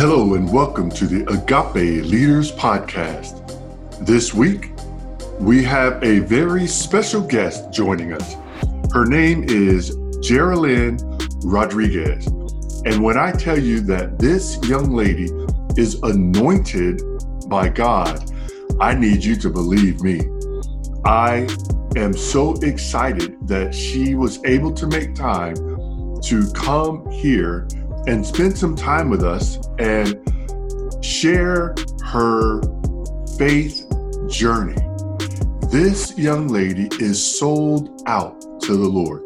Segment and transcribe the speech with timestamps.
[0.00, 3.36] Hello, and welcome to the Agape Leaders Podcast.
[4.06, 4.70] This week,
[5.38, 8.34] we have a very special guest joining us.
[8.94, 10.98] Her name is Jerrilynn
[11.44, 12.26] Rodriguez.
[12.86, 15.30] And when I tell you that this young lady
[15.76, 17.02] is anointed
[17.48, 18.32] by God,
[18.80, 20.22] I need you to believe me.
[21.04, 21.46] I
[21.96, 25.56] am so excited that she was able to make time
[26.22, 27.68] to come here
[28.06, 30.16] and spend some time with us and
[31.04, 32.60] share her
[33.36, 33.86] faith
[34.28, 34.76] journey.
[35.68, 39.22] This young lady is sold out to the Lord.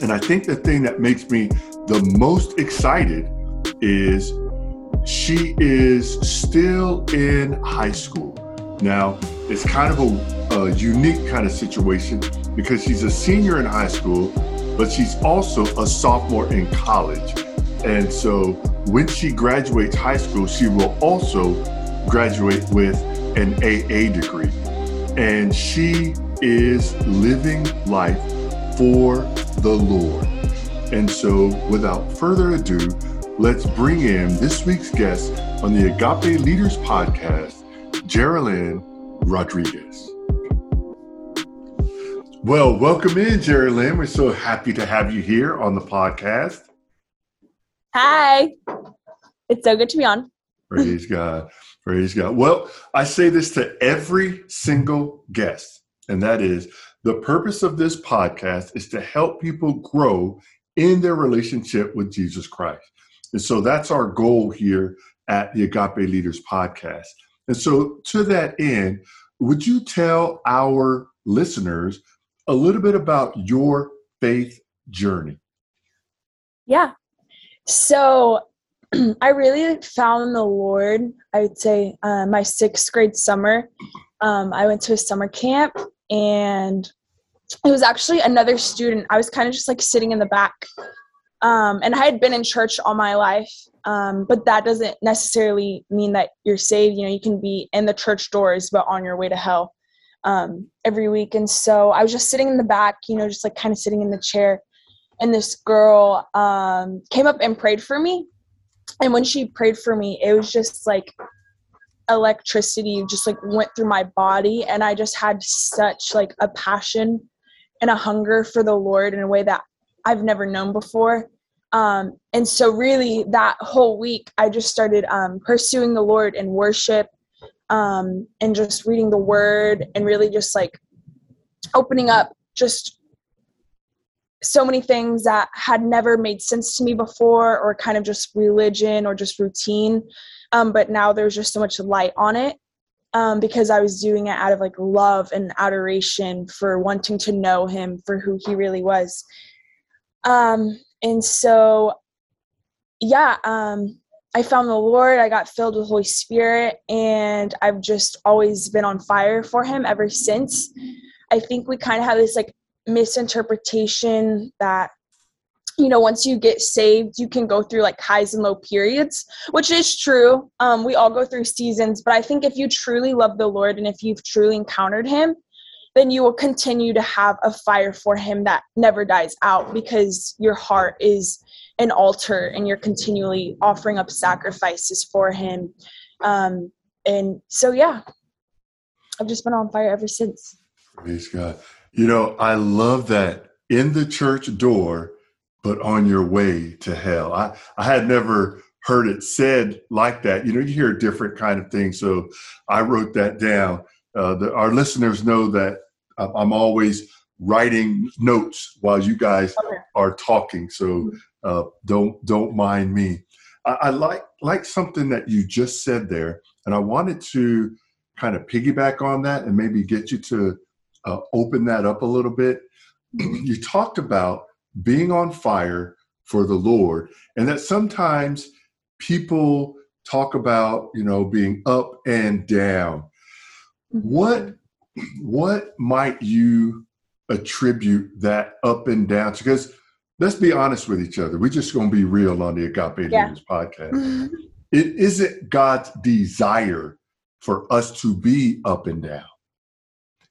[0.00, 1.48] And I think the thing that makes me
[1.88, 3.28] the most excited
[3.80, 4.32] is
[5.04, 8.34] she is still in high school.
[8.80, 12.20] Now, it's kind of a, a, unique kind of situation
[12.54, 14.28] because she's a senior in high school,
[14.76, 17.34] but she's also a sophomore in college.
[17.84, 18.52] And so
[18.86, 21.54] when she graduates high school, she will also
[22.08, 22.96] graduate with
[23.36, 24.50] an AA degree.
[25.16, 28.18] And she is living life
[28.76, 29.18] for
[29.58, 30.26] the Lord.
[30.92, 32.78] And so without further ado,
[33.38, 37.62] let's bring in this week's guest on the Agape Leaders Podcast,
[38.06, 38.82] Jerrilynn
[39.22, 40.10] Rodriguez.
[42.42, 43.98] Well, welcome in, Jerrilynn.
[43.98, 46.67] We're so happy to have you here on the podcast.
[47.94, 48.54] Hi.
[49.48, 50.30] It's so good to be on.
[50.70, 51.50] Praise God.
[51.82, 52.36] Praise God.
[52.36, 56.68] Well, I say this to every single guest, and that is
[57.04, 60.38] the purpose of this podcast is to help people grow
[60.76, 62.84] in their relationship with Jesus Christ.
[63.32, 64.96] And so that's our goal here
[65.28, 67.06] at the Agape Leaders podcast.
[67.46, 69.04] And so, to that end,
[69.40, 72.02] would you tell our listeners
[72.46, 74.60] a little bit about your faith
[74.90, 75.38] journey?
[76.66, 76.92] Yeah,
[77.68, 78.40] so
[79.20, 83.68] I really found the Lord, I would say, uh, my sixth grade summer.
[84.20, 85.74] Um, I went to a summer camp
[86.10, 86.90] and
[87.64, 89.06] it was actually another student.
[89.10, 90.54] I was kind of just like sitting in the back.
[91.42, 93.52] Um, and I had been in church all my life,
[93.84, 96.96] um, but that doesn't necessarily mean that you're saved.
[96.96, 99.72] You know, you can be in the church doors, but on your way to hell
[100.24, 101.34] um, every week.
[101.34, 103.78] And so I was just sitting in the back, you know, just like kind of
[103.78, 104.60] sitting in the chair
[105.20, 108.26] and this girl um, came up and prayed for me.
[109.02, 111.12] And when she prayed for me it was just like
[112.10, 114.64] electricity just like went through my body.
[114.64, 117.28] And i just had such like a passion
[117.80, 119.62] and a hunger for the lord in a way that
[120.04, 121.28] i've never known before.
[121.72, 126.46] Um, and so really that whole week i just started um, pursuing the lord in
[126.46, 127.08] worship
[127.70, 130.80] um, and just reading the word and really just like
[131.74, 132.97] opening up just
[134.42, 138.30] so many things that had never made sense to me before or kind of just
[138.34, 140.02] religion or just routine.
[140.52, 142.56] Um, but now there's just so much light on it
[143.14, 147.32] um, because i was doing it out of like love and adoration for wanting to
[147.32, 149.24] know him for who he really was.
[150.24, 151.94] Um, and so
[153.00, 153.98] yeah um,
[154.34, 158.84] i found the lord i got filled with holy spirit and i've just always been
[158.84, 160.72] on fire for him ever since.
[161.30, 162.52] I think we kind of have this like
[162.88, 164.90] misinterpretation that
[165.78, 169.24] you know once you get saved you can go through like highs and low periods
[169.50, 170.50] which is true.
[170.60, 173.78] Um, we all go through seasons but i think if you truly love the lord
[173.78, 175.36] and if you've truly encountered him
[175.94, 180.34] then you will continue to have a fire for him that never dies out because
[180.38, 181.42] your heart is
[181.78, 185.72] an altar and you're continually offering up sacrifices for him.
[186.22, 186.70] Um,
[187.06, 188.02] and so yeah
[189.20, 190.58] i've just been on fire ever since.
[190.96, 191.58] Praise god
[191.92, 195.12] you know, I love that in the church door,
[195.62, 197.32] but on your way to hell.
[197.32, 200.46] I, I had never heard it said like that.
[200.46, 201.92] You know, you hear a different kind of thing.
[201.92, 202.28] So
[202.68, 203.84] I wrote that down.
[204.14, 205.78] Uh, the, our listeners know that
[206.18, 209.54] I'm always writing notes while you guys
[209.94, 210.70] are talking.
[210.70, 211.12] So
[211.44, 213.24] uh, don't don't mind me.
[213.64, 217.76] I, I like like something that you just said there, and I wanted to
[218.18, 220.58] kind of piggyback on that and maybe get you to
[221.08, 222.62] uh, open that up a little bit.
[223.12, 224.46] you talked about
[224.82, 228.50] being on fire for the Lord, and that sometimes
[228.98, 229.74] people
[230.08, 233.04] talk about, you know, being up and down.
[233.94, 234.08] Mm-hmm.
[234.08, 234.54] What
[235.20, 236.84] what might you
[237.28, 239.44] attribute that up and down to?
[239.44, 239.72] Because
[240.18, 241.38] let's be honest with each other.
[241.38, 243.24] We're just going to be real on the Agape yeah.
[243.24, 243.92] Leaders podcast.
[243.92, 244.26] Mm-hmm.
[244.72, 246.98] It isn't God's desire
[247.40, 249.24] for us to be up and down.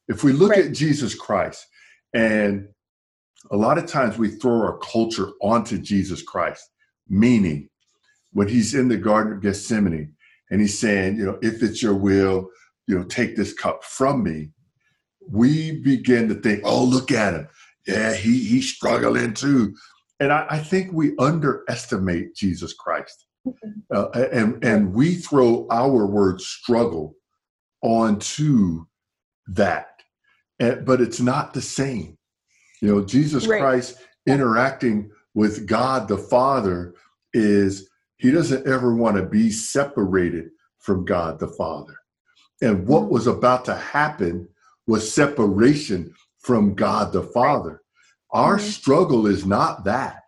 [0.07, 0.65] If we look right.
[0.65, 1.65] at Jesus Christ,
[2.13, 2.67] and
[3.51, 6.69] a lot of times we throw our culture onto Jesus Christ,
[7.07, 7.69] meaning
[8.31, 10.13] when he's in the Garden of Gethsemane
[10.49, 12.49] and he's saying, you know, if it's your will,
[12.87, 14.49] you know, take this cup from me.
[15.29, 17.47] We begin to think, oh, look at him.
[17.85, 19.75] Yeah, he he's struggling too.
[20.19, 23.25] And I, I think we underestimate Jesus Christ.
[23.93, 27.15] Uh, and and we throw our word struggle
[27.81, 28.85] onto
[29.47, 29.96] that
[30.59, 32.17] but it's not the same
[32.81, 33.61] you know jesus right.
[33.61, 36.93] christ interacting with god the father
[37.33, 40.49] is he doesn't ever want to be separated
[40.79, 41.95] from god the father
[42.61, 43.13] and what mm-hmm.
[43.13, 44.47] was about to happen
[44.87, 47.81] was separation from god the father
[48.31, 48.67] our mm-hmm.
[48.67, 50.23] struggle is not that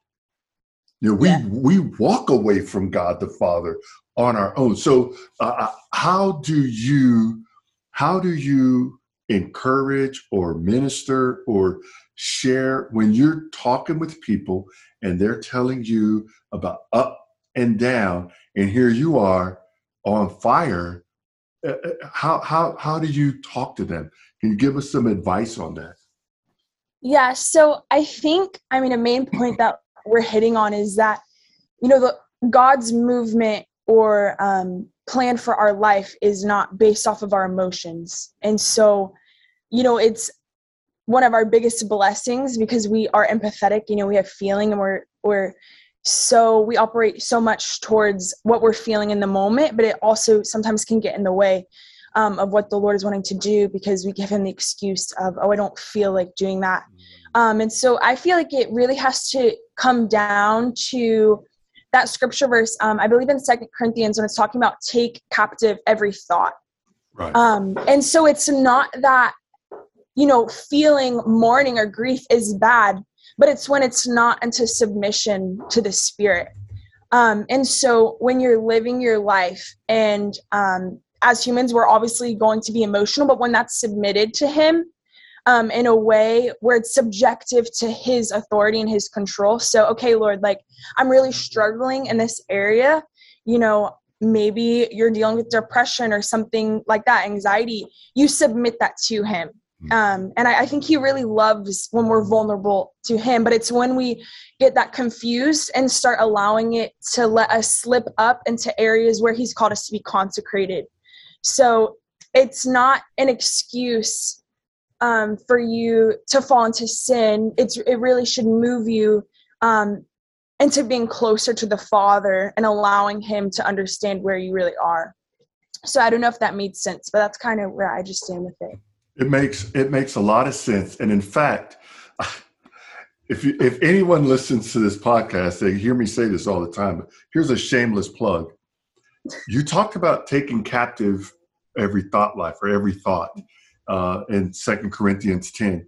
[1.01, 1.45] you know, we yeah.
[1.47, 3.79] we walk away from God the Father
[4.17, 4.75] on our own.
[4.75, 7.43] So, uh, uh, how do you
[7.91, 8.98] how do you
[9.29, 11.79] encourage or minister or
[12.15, 14.65] share when you're talking with people
[15.01, 17.19] and they're telling you about up
[17.55, 19.59] and down, and here you are
[20.05, 21.03] on fire?
[21.65, 24.09] Uh, uh how how how do you talk to them?
[24.39, 25.95] Can you give us some advice on that?
[27.01, 31.21] Yeah, so I think I mean a main point that we're hitting on is that
[31.81, 32.17] you know the
[32.49, 38.33] god's movement or um, plan for our life is not based off of our emotions.
[38.41, 39.13] And so
[39.69, 40.31] you know it's
[41.05, 44.79] one of our biggest blessings because we are empathetic you know we have feeling and
[44.79, 45.53] we're we're
[46.03, 50.41] so we operate so much towards what we're feeling in the moment but it also
[50.43, 51.65] sometimes can get in the way
[52.15, 55.11] um, of what the lord is wanting to do because we give him the excuse
[55.19, 56.83] of oh i don't feel like doing that.
[57.35, 61.43] Um, and so I feel like it really has to come down to
[61.93, 62.77] that scripture verse.
[62.81, 66.53] Um, I believe in Second Corinthians when it's talking about take captive every thought.
[67.13, 67.35] Right.
[67.35, 69.33] Um, and so it's not that
[70.15, 73.03] you know feeling mourning or grief is bad,
[73.37, 76.49] but it's when it's not into submission to the Spirit.
[77.11, 82.61] Um, and so when you're living your life and um, as humans we're obviously going
[82.61, 84.85] to be emotional but when that's submitted to him
[85.45, 89.59] um, in a way where it's subjective to his authority and his control.
[89.59, 90.59] So, okay, Lord, like
[90.97, 93.03] I'm really struggling in this area.
[93.45, 97.85] You know, maybe you're dealing with depression or something like that, anxiety.
[98.15, 99.49] You submit that to him.
[99.87, 99.91] Hmm.
[99.91, 103.71] Um, and I, I think he really loves when we're vulnerable to him, but it's
[103.71, 104.23] when we
[104.59, 109.33] get that confused and start allowing it to let us slip up into areas where
[109.33, 110.85] he's called us to be consecrated.
[111.41, 111.95] So
[112.33, 114.38] it's not an excuse
[115.01, 117.53] um, for you to fall into sin.
[117.57, 119.25] It's it really should move you
[119.61, 120.05] um,
[120.59, 125.15] into being closer to the Father and allowing Him to understand where you really are.
[125.85, 128.25] So I don't know if that made sense, but that's kind of where I just
[128.25, 128.77] stand with it.
[129.17, 131.77] It makes it makes a lot of sense, and in fact.
[133.31, 136.71] If, you, if anyone listens to this podcast, they hear me say this all the
[136.71, 136.97] time.
[136.97, 138.51] But here's a shameless plug.
[139.47, 141.31] You talked about taking captive
[141.77, 143.29] every thought life or every thought
[143.89, 145.87] uh, in Second Corinthians 10.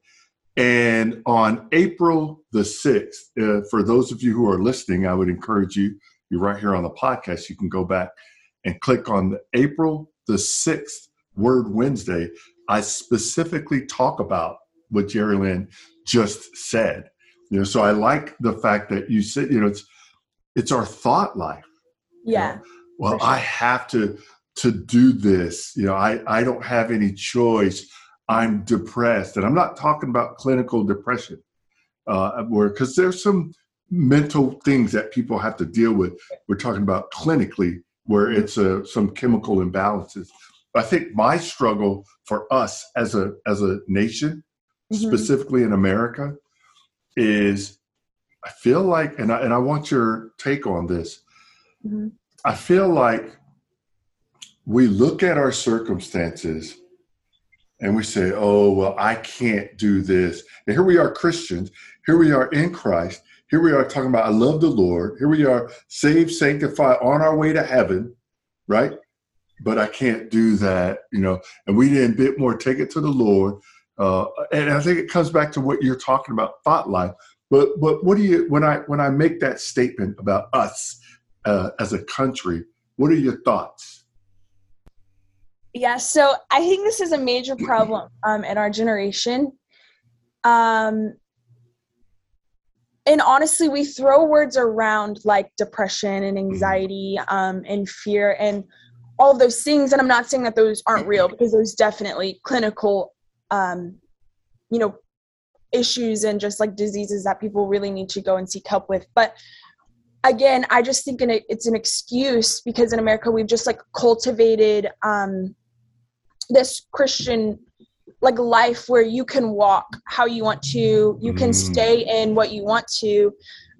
[0.58, 5.30] And on April the 6th, uh, for those of you who are listening, I would
[5.30, 5.96] encourage you,
[6.30, 8.10] you're right here on the podcast, you can go back
[8.66, 12.30] and click on the April the 6th Word Wednesday.
[12.68, 14.58] I specifically talk about
[14.90, 15.72] what Jerrilynn
[16.06, 17.10] just said.
[17.50, 19.86] You know, so I like the fact that you said, you know, it's
[20.56, 21.66] it's our thought life.
[22.26, 22.52] Yeah.
[22.52, 22.62] You know?
[23.00, 23.28] Well, sure.
[23.28, 24.18] I have to
[24.58, 25.74] to do this.
[25.76, 27.90] You know, I, I don't have any choice.
[28.28, 29.38] I'm depressed.
[29.38, 31.42] And I'm not talking about clinical depression,
[32.08, 33.54] uh, where because there's some
[33.90, 36.14] mental things that people have to deal with.
[36.48, 40.30] We're talking about clinically, where it's a, some chemical imbalances.
[40.76, 44.44] I think my struggle for us as a as a nation,
[44.92, 45.08] mm-hmm.
[45.08, 46.36] specifically in America,
[47.18, 47.80] is
[48.46, 51.22] I feel like, and I, and I want your take on this.
[51.86, 52.08] Mm-hmm.
[52.46, 53.36] I feel like
[54.66, 56.78] we look at our circumstances
[57.80, 60.44] and we say, oh, well, I can't do this.
[60.68, 61.72] And here we are, Christians.
[62.06, 63.24] Here we are in Christ.
[63.50, 65.18] Here we are talking about, I love the Lord.
[65.18, 68.16] Here we are, saved, sanctified, on our way to heaven,
[68.68, 68.94] right?
[69.64, 71.42] But I can't do that, you know.
[71.68, 73.56] And we didn't bit more take it to the Lord.
[73.98, 77.12] Uh, and I think it comes back to what you're talking about, thought life.
[77.50, 81.00] But but what do you when I when I make that statement about us
[81.44, 82.64] uh, as a country?
[82.96, 84.01] What are your thoughts?
[85.74, 89.52] Yeah, so I think this is a major problem um, in our generation.
[90.44, 91.14] Um,
[93.06, 98.64] and honestly, we throw words around like depression and anxiety um, and fear and
[99.18, 99.92] all those things.
[99.92, 103.14] And I'm not saying that those aren't real because there's definitely clinical,
[103.50, 103.96] um,
[104.70, 104.96] you know,
[105.72, 109.06] issues and just like diseases that people really need to go and seek help with.
[109.16, 109.38] But
[110.24, 115.56] again, I just think it's an excuse because in America we've just like cultivated um,
[116.52, 117.60] this Christian
[118.22, 121.56] like life where you can walk how you want to, you can mm.
[121.56, 123.32] stay in what you want to,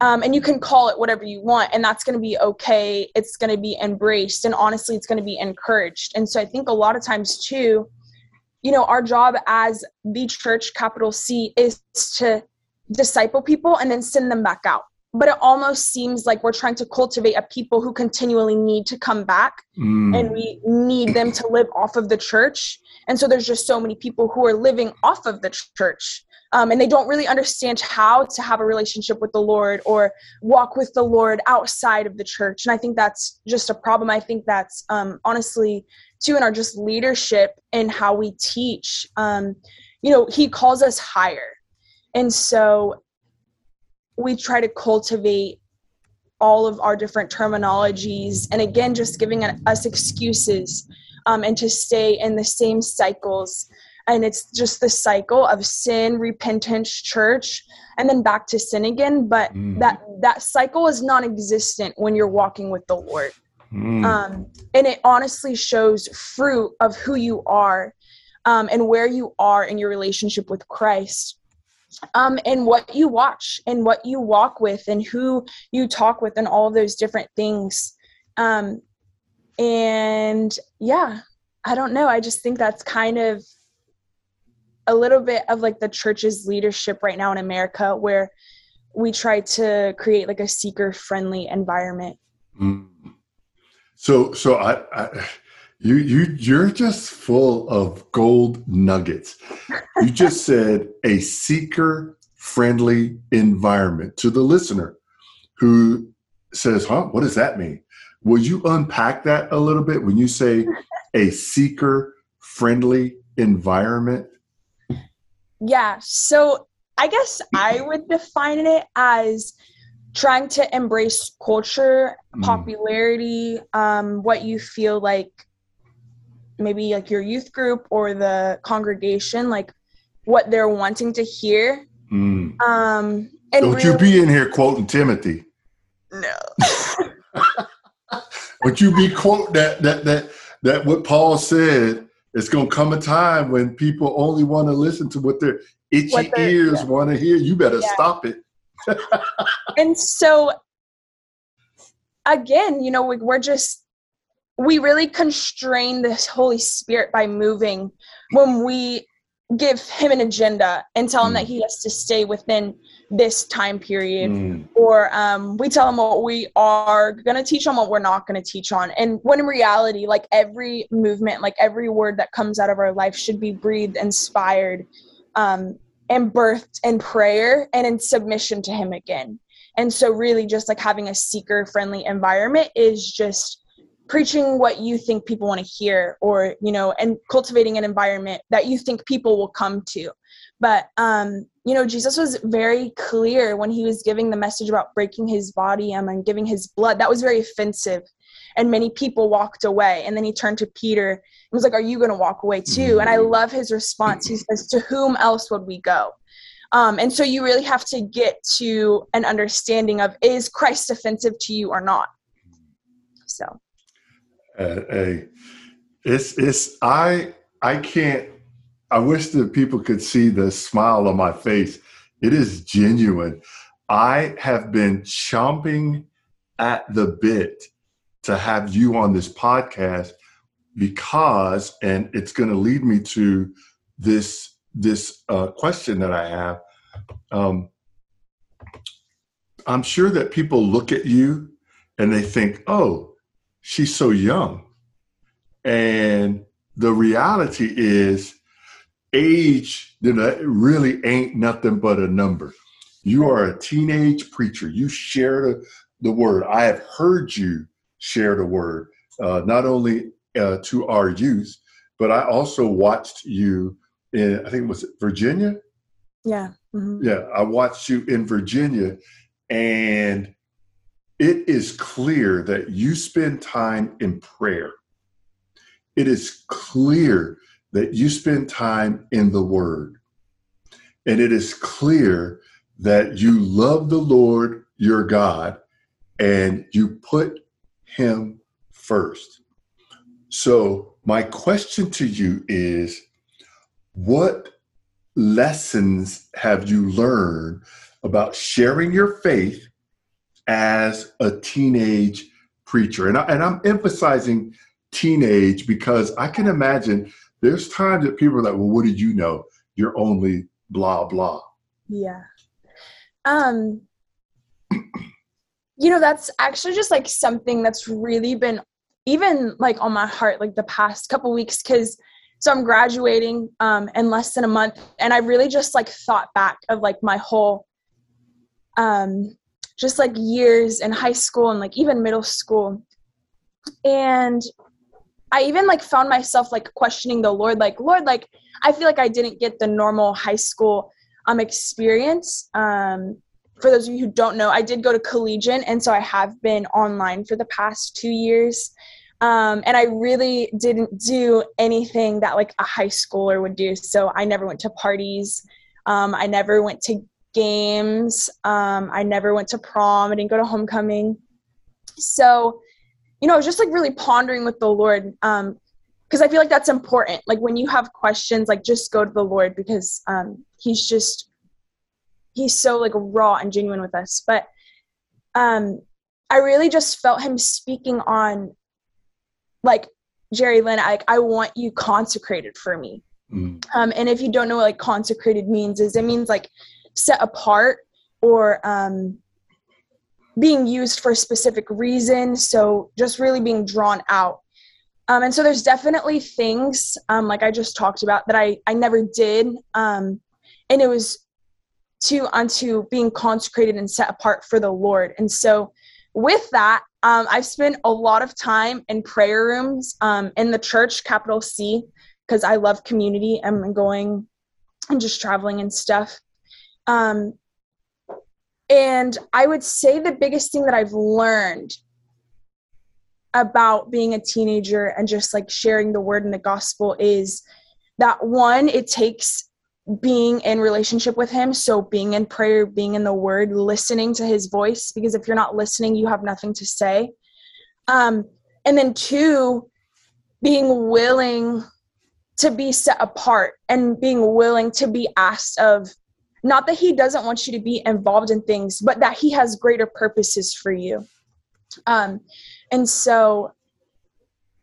[0.02, 3.08] um, and you can call it whatever you want, and that's going to be okay.
[3.14, 6.14] It's going to be embraced, and honestly, it's going to be encouraged.
[6.16, 7.88] And so I think a lot of times too,
[8.64, 11.82] you know, our job as the church, capital C, is
[12.18, 12.44] to
[12.92, 16.76] disciple people and then send them back out but it almost seems like we're trying
[16.76, 20.18] to cultivate a people who continually need to come back mm.
[20.18, 22.80] and we need them to live off of the church.
[23.08, 26.72] And so there's just so many people who are living off of the church um,
[26.72, 30.76] and they don't really understand how to have a relationship with the lord or walk
[30.76, 32.66] with the lord outside of the church.
[32.66, 34.10] And i think that's just a problem.
[34.10, 35.86] I think that's um, honestly
[36.20, 39.08] too in our just leadership and how we teach.
[39.18, 39.56] Um,
[40.02, 41.58] you know he calls us higher.
[42.14, 43.02] And so
[44.22, 45.60] we try to cultivate
[46.40, 48.48] all of our different terminologies.
[48.52, 50.90] And again just giving us excuses
[51.26, 53.70] um, and to stay in the same cycles.
[54.08, 57.64] And it's just the cycle of sin repentance church
[57.98, 59.28] and then back to sin again.
[59.28, 59.80] But mm.
[59.80, 63.32] that that cycle is non-existent when you're walking with the lord.
[63.74, 64.04] Mm.
[64.04, 67.94] um, and it honestly shows fruit of who you are
[68.44, 71.38] um, and where you are in your relationship with christ
[72.14, 76.34] um, and what you watch and what you walk with and who you talk with
[76.38, 77.96] and all those different things.
[78.38, 78.82] Um,
[79.60, 81.20] and yeah
[81.66, 82.08] i don't know.
[82.08, 83.44] I just think that's kind of
[84.88, 88.32] a little bit of like the church's leadership right now in america where
[88.96, 92.18] we try to create like a seeker friendly environment.
[92.60, 92.88] Mm.
[93.96, 95.28] so so I, I
[95.82, 99.38] you you you're just full of gold nuggets.
[100.02, 104.98] You just said a seeker friendly environment to the listener
[105.58, 106.12] who
[106.54, 107.84] says, "Huh, what does that mean?"
[108.24, 110.68] Will you unpack that a little bit when you say
[111.16, 114.28] a seeker friendly environment?
[115.60, 119.54] Yeah, so I guess I would define it as
[120.14, 122.44] trying to embrace culture, mm.
[122.44, 125.32] popularity, um, what you feel like
[126.64, 129.74] maybe like your youth group or the congregation like
[130.26, 132.60] what they're wanting to hear mm.
[132.62, 135.46] um and don't really, you be in here quoting timothy
[136.12, 136.36] no
[138.62, 140.30] but you be quote that that that
[140.62, 144.74] that what paul said it's going to come a time when people only want to
[144.74, 145.60] listen to what their
[145.92, 146.86] itchy what ears yeah.
[146.86, 147.94] want to hear you better yeah.
[147.94, 148.44] stop it
[149.78, 150.52] and so
[152.26, 153.86] again you know we, we're just
[154.66, 157.92] we really constrain the Holy Spirit by moving
[158.32, 159.08] when we
[159.58, 161.36] give him an agenda and tell him mm.
[161.36, 162.76] that he has to stay within
[163.10, 164.66] this time period mm.
[164.76, 168.26] or um, we tell him what we are going to teach on what we're not
[168.26, 172.32] going to teach on and when in reality like every movement like every word that
[172.32, 174.86] comes out of our life should be breathed inspired
[175.36, 175.78] um,
[176.10, 179.38] and birthed in prayer and in submission to him again
[179.76, 183.61] and so really just like having a seeker friendly environment is just
[184.12, 188.42] preaching what you think people want to hear or you know and cultivating an environment
[188.50, 190.12] that you think people will come to.
[190.60, 194.94] But um you know jesus was very clear when he was giving the message about
[194.94, 197.00] breaking his body and giving his blood.
[197.00, 198.04] That was very offensive.
[198.58, 200.04] And many people walked away.
[200.06, 201.22] And then he turned to peter and
[201.54, 203.00] was like are you going to walk away too?
[203.00, 203.32] And i mm-hmm.
[203.32, 204.28] love his response.
[204.28, 206.12] He says to whom else would we go?
[206.74, 211.36] Um, and so you really have to get to an understanding of is christ offensive
[211.46, 212.10] to you or not?
[213.26, 213.62] So
[214.90, 215.28] hey,
[216.04, 218.30] it's it's I I can't.
[218.90, 221.80] I wish that people could see the smile on my face.
[222.22, 223.42] It is genuine.
[223.88, 226.06] I have been chomping
[226.60, 227.64] at the bit
[228.24, 230.12] to have you on this podcast
[230.76, 233.54] because, and it's going to lead me to
[233.98, 236.62] this this uh, question that I have.
[237.32, 237.70] Um,
[239.68, 241.50] I'm sure that people look at you
[241.98, 243.11] and they think, "Oh,
[243.62, 244.66] she's so young.
[245.64, 248.36] And the reality is,
[249.14, 252.54] age you know, really ain't nothing but a number.
[253.04, 254.68] You are a teenage preacher.
[254.68, 255.66] You share the,
[256.02, 256.44] the word.
[256.44, 257.68] I have heard you
[258.00, 258.88] share the word,
[259.22, 261.56] uh, not only uh, to our youth,
[262.00, 263.78] but I also watched you
[264.14, 265.56] in, I think it was Virginia?
[266.26, 266.50] Yeah.
[266.74, 267.06] Mm-hmm.
[267.06, 267.28] Yeah.
[267.34, 268.98] I watched you in Virginia
[269.50, 270.34] and
[271.22, 274.74] it is clear that you spend time in prayer.
[275.96, 277.38] It is clear
[277.74, 279.98] that you spend time in the Word.
[281.06, 282.42] And it is clear
[282.80, 285.60] that you love the Lord your God
[286.18, 287.42] and you put
[287.84, 289.42] him first.
[290.30, 293.00] So, my question to you is
[293.94, 294.50] what
[295.16, 297.62] lessons have you learned
[298.04, 299.68] about sharing your faith
[300.52, 302.26] as a teenage
[302.66, 303.08] preacher?
[303.08, 304.54] And, I, and I'm emphasizing
[304.92, 309.14] teenage because I can imagine there's times that people are like, well, what did you
[309.14, 309.46] know?
[309.76, 311.42] You're only blah, blah.
[311.88, 312.22] Yeah.
[313.26, 313.82] Um,
[315.78, 318.62] you know, that's actually just like something that's really been
[319.06, 321.98] even like on my heart like the past couple weeks because
[322.40, 326.30] so i'm graduating um, in less than a month and i really just like thought
[326.34, 327.66] back of like my whole
[328.78, 329.36] um
[329.82, 332.82] just like years in high school and like even middle school
[333.84, 334.42] and
[335.32, 338.28] i even like found myself like questioning the lord like lord like
[338.64, 340.92] i feel like i didn't get the normal high school
[341.28, 343.18] um experience um
[343.62, 346.00] for those of you who don't know, I did go to Collegiate, and so I
[346.00, 348.72] have been online for the past two years.
[349.22, 353.76] Um, and I really didn't do anything that like a high schooler would do.
[353.76, 355.46] So I never went to parties.
[355.86, 357.02] Um, I never went to
[357.34, 358.30] games.
[358.44, 360.12] Um, I never went to prom.
[360.12, 361.18] I didn't go to homecoming.
[361.98, 362.62] So,
[363.22, 366.40] you know, I was just like really pondering with the Lord because um, I feel
[366.40, 367.22] like that's important.
[367.28, 371.32] Like when you have questions, like just go to the Lord because um, He's just
[372.34, 374.48] he's so like raw and genuine with us but
[375.36, 375.82] um
[376.30, 378.56] i really just felt him speaking on
[379.64, 379.88] like
[380.34, 383.64] Jerrilynn like i want you consecrated for me mm.
[383.76, 386.50] um and if you don't know what like consecrated means is it means like
[386.96, 387.80] set apart
[388.22, 389.18] or um
[390.40, 394.40] being used for a specific reason so just really being drawn out
[395.08, 398.74] um, and so there's definitely things um, like i just talked about that i i
[398.74, 400.20] never did um,
[400.70, 401.26] and it was
[402.02, 405.14] to unto being consecrated and set apart for the Lord.
[405.18, 405.72] And so
[406.14, 410.60] with that, um, I've spent a lot of time in prayer rooms um, in the
[410.60, 411.84] church, capital C,
[412.28, 414.28] because I love community and going
[414.90, 416.20] and just traveling and stuff.
[416.88, 417.34] Um,
[418.70, 421.76] and I would say the biggest thing that I've learned
[423.34, 427.44] about being a teenager and just like sharing the word and the gospel is
[427.98, 429.50] that one, it takes
[430.02, 431.54] being in relationship with him.
[431.54, 435.36] So being in prayer being in the word listening to his voice because if you're
[435.36, 437.12] not listening you have nothing to say.
[437.88, 438.26] Um
[438.66, 439.70] and then two
[440.44, 441.64] being willing
[442.38, 445.90] to be set apart and being willing to be asked of
[446.44, 449.56] not that he doesn't want you to be involved in things but that he has
[449.56, 451.06] greater purposes for you
[451.88, 452.20] um
[452.72, 453.52] and so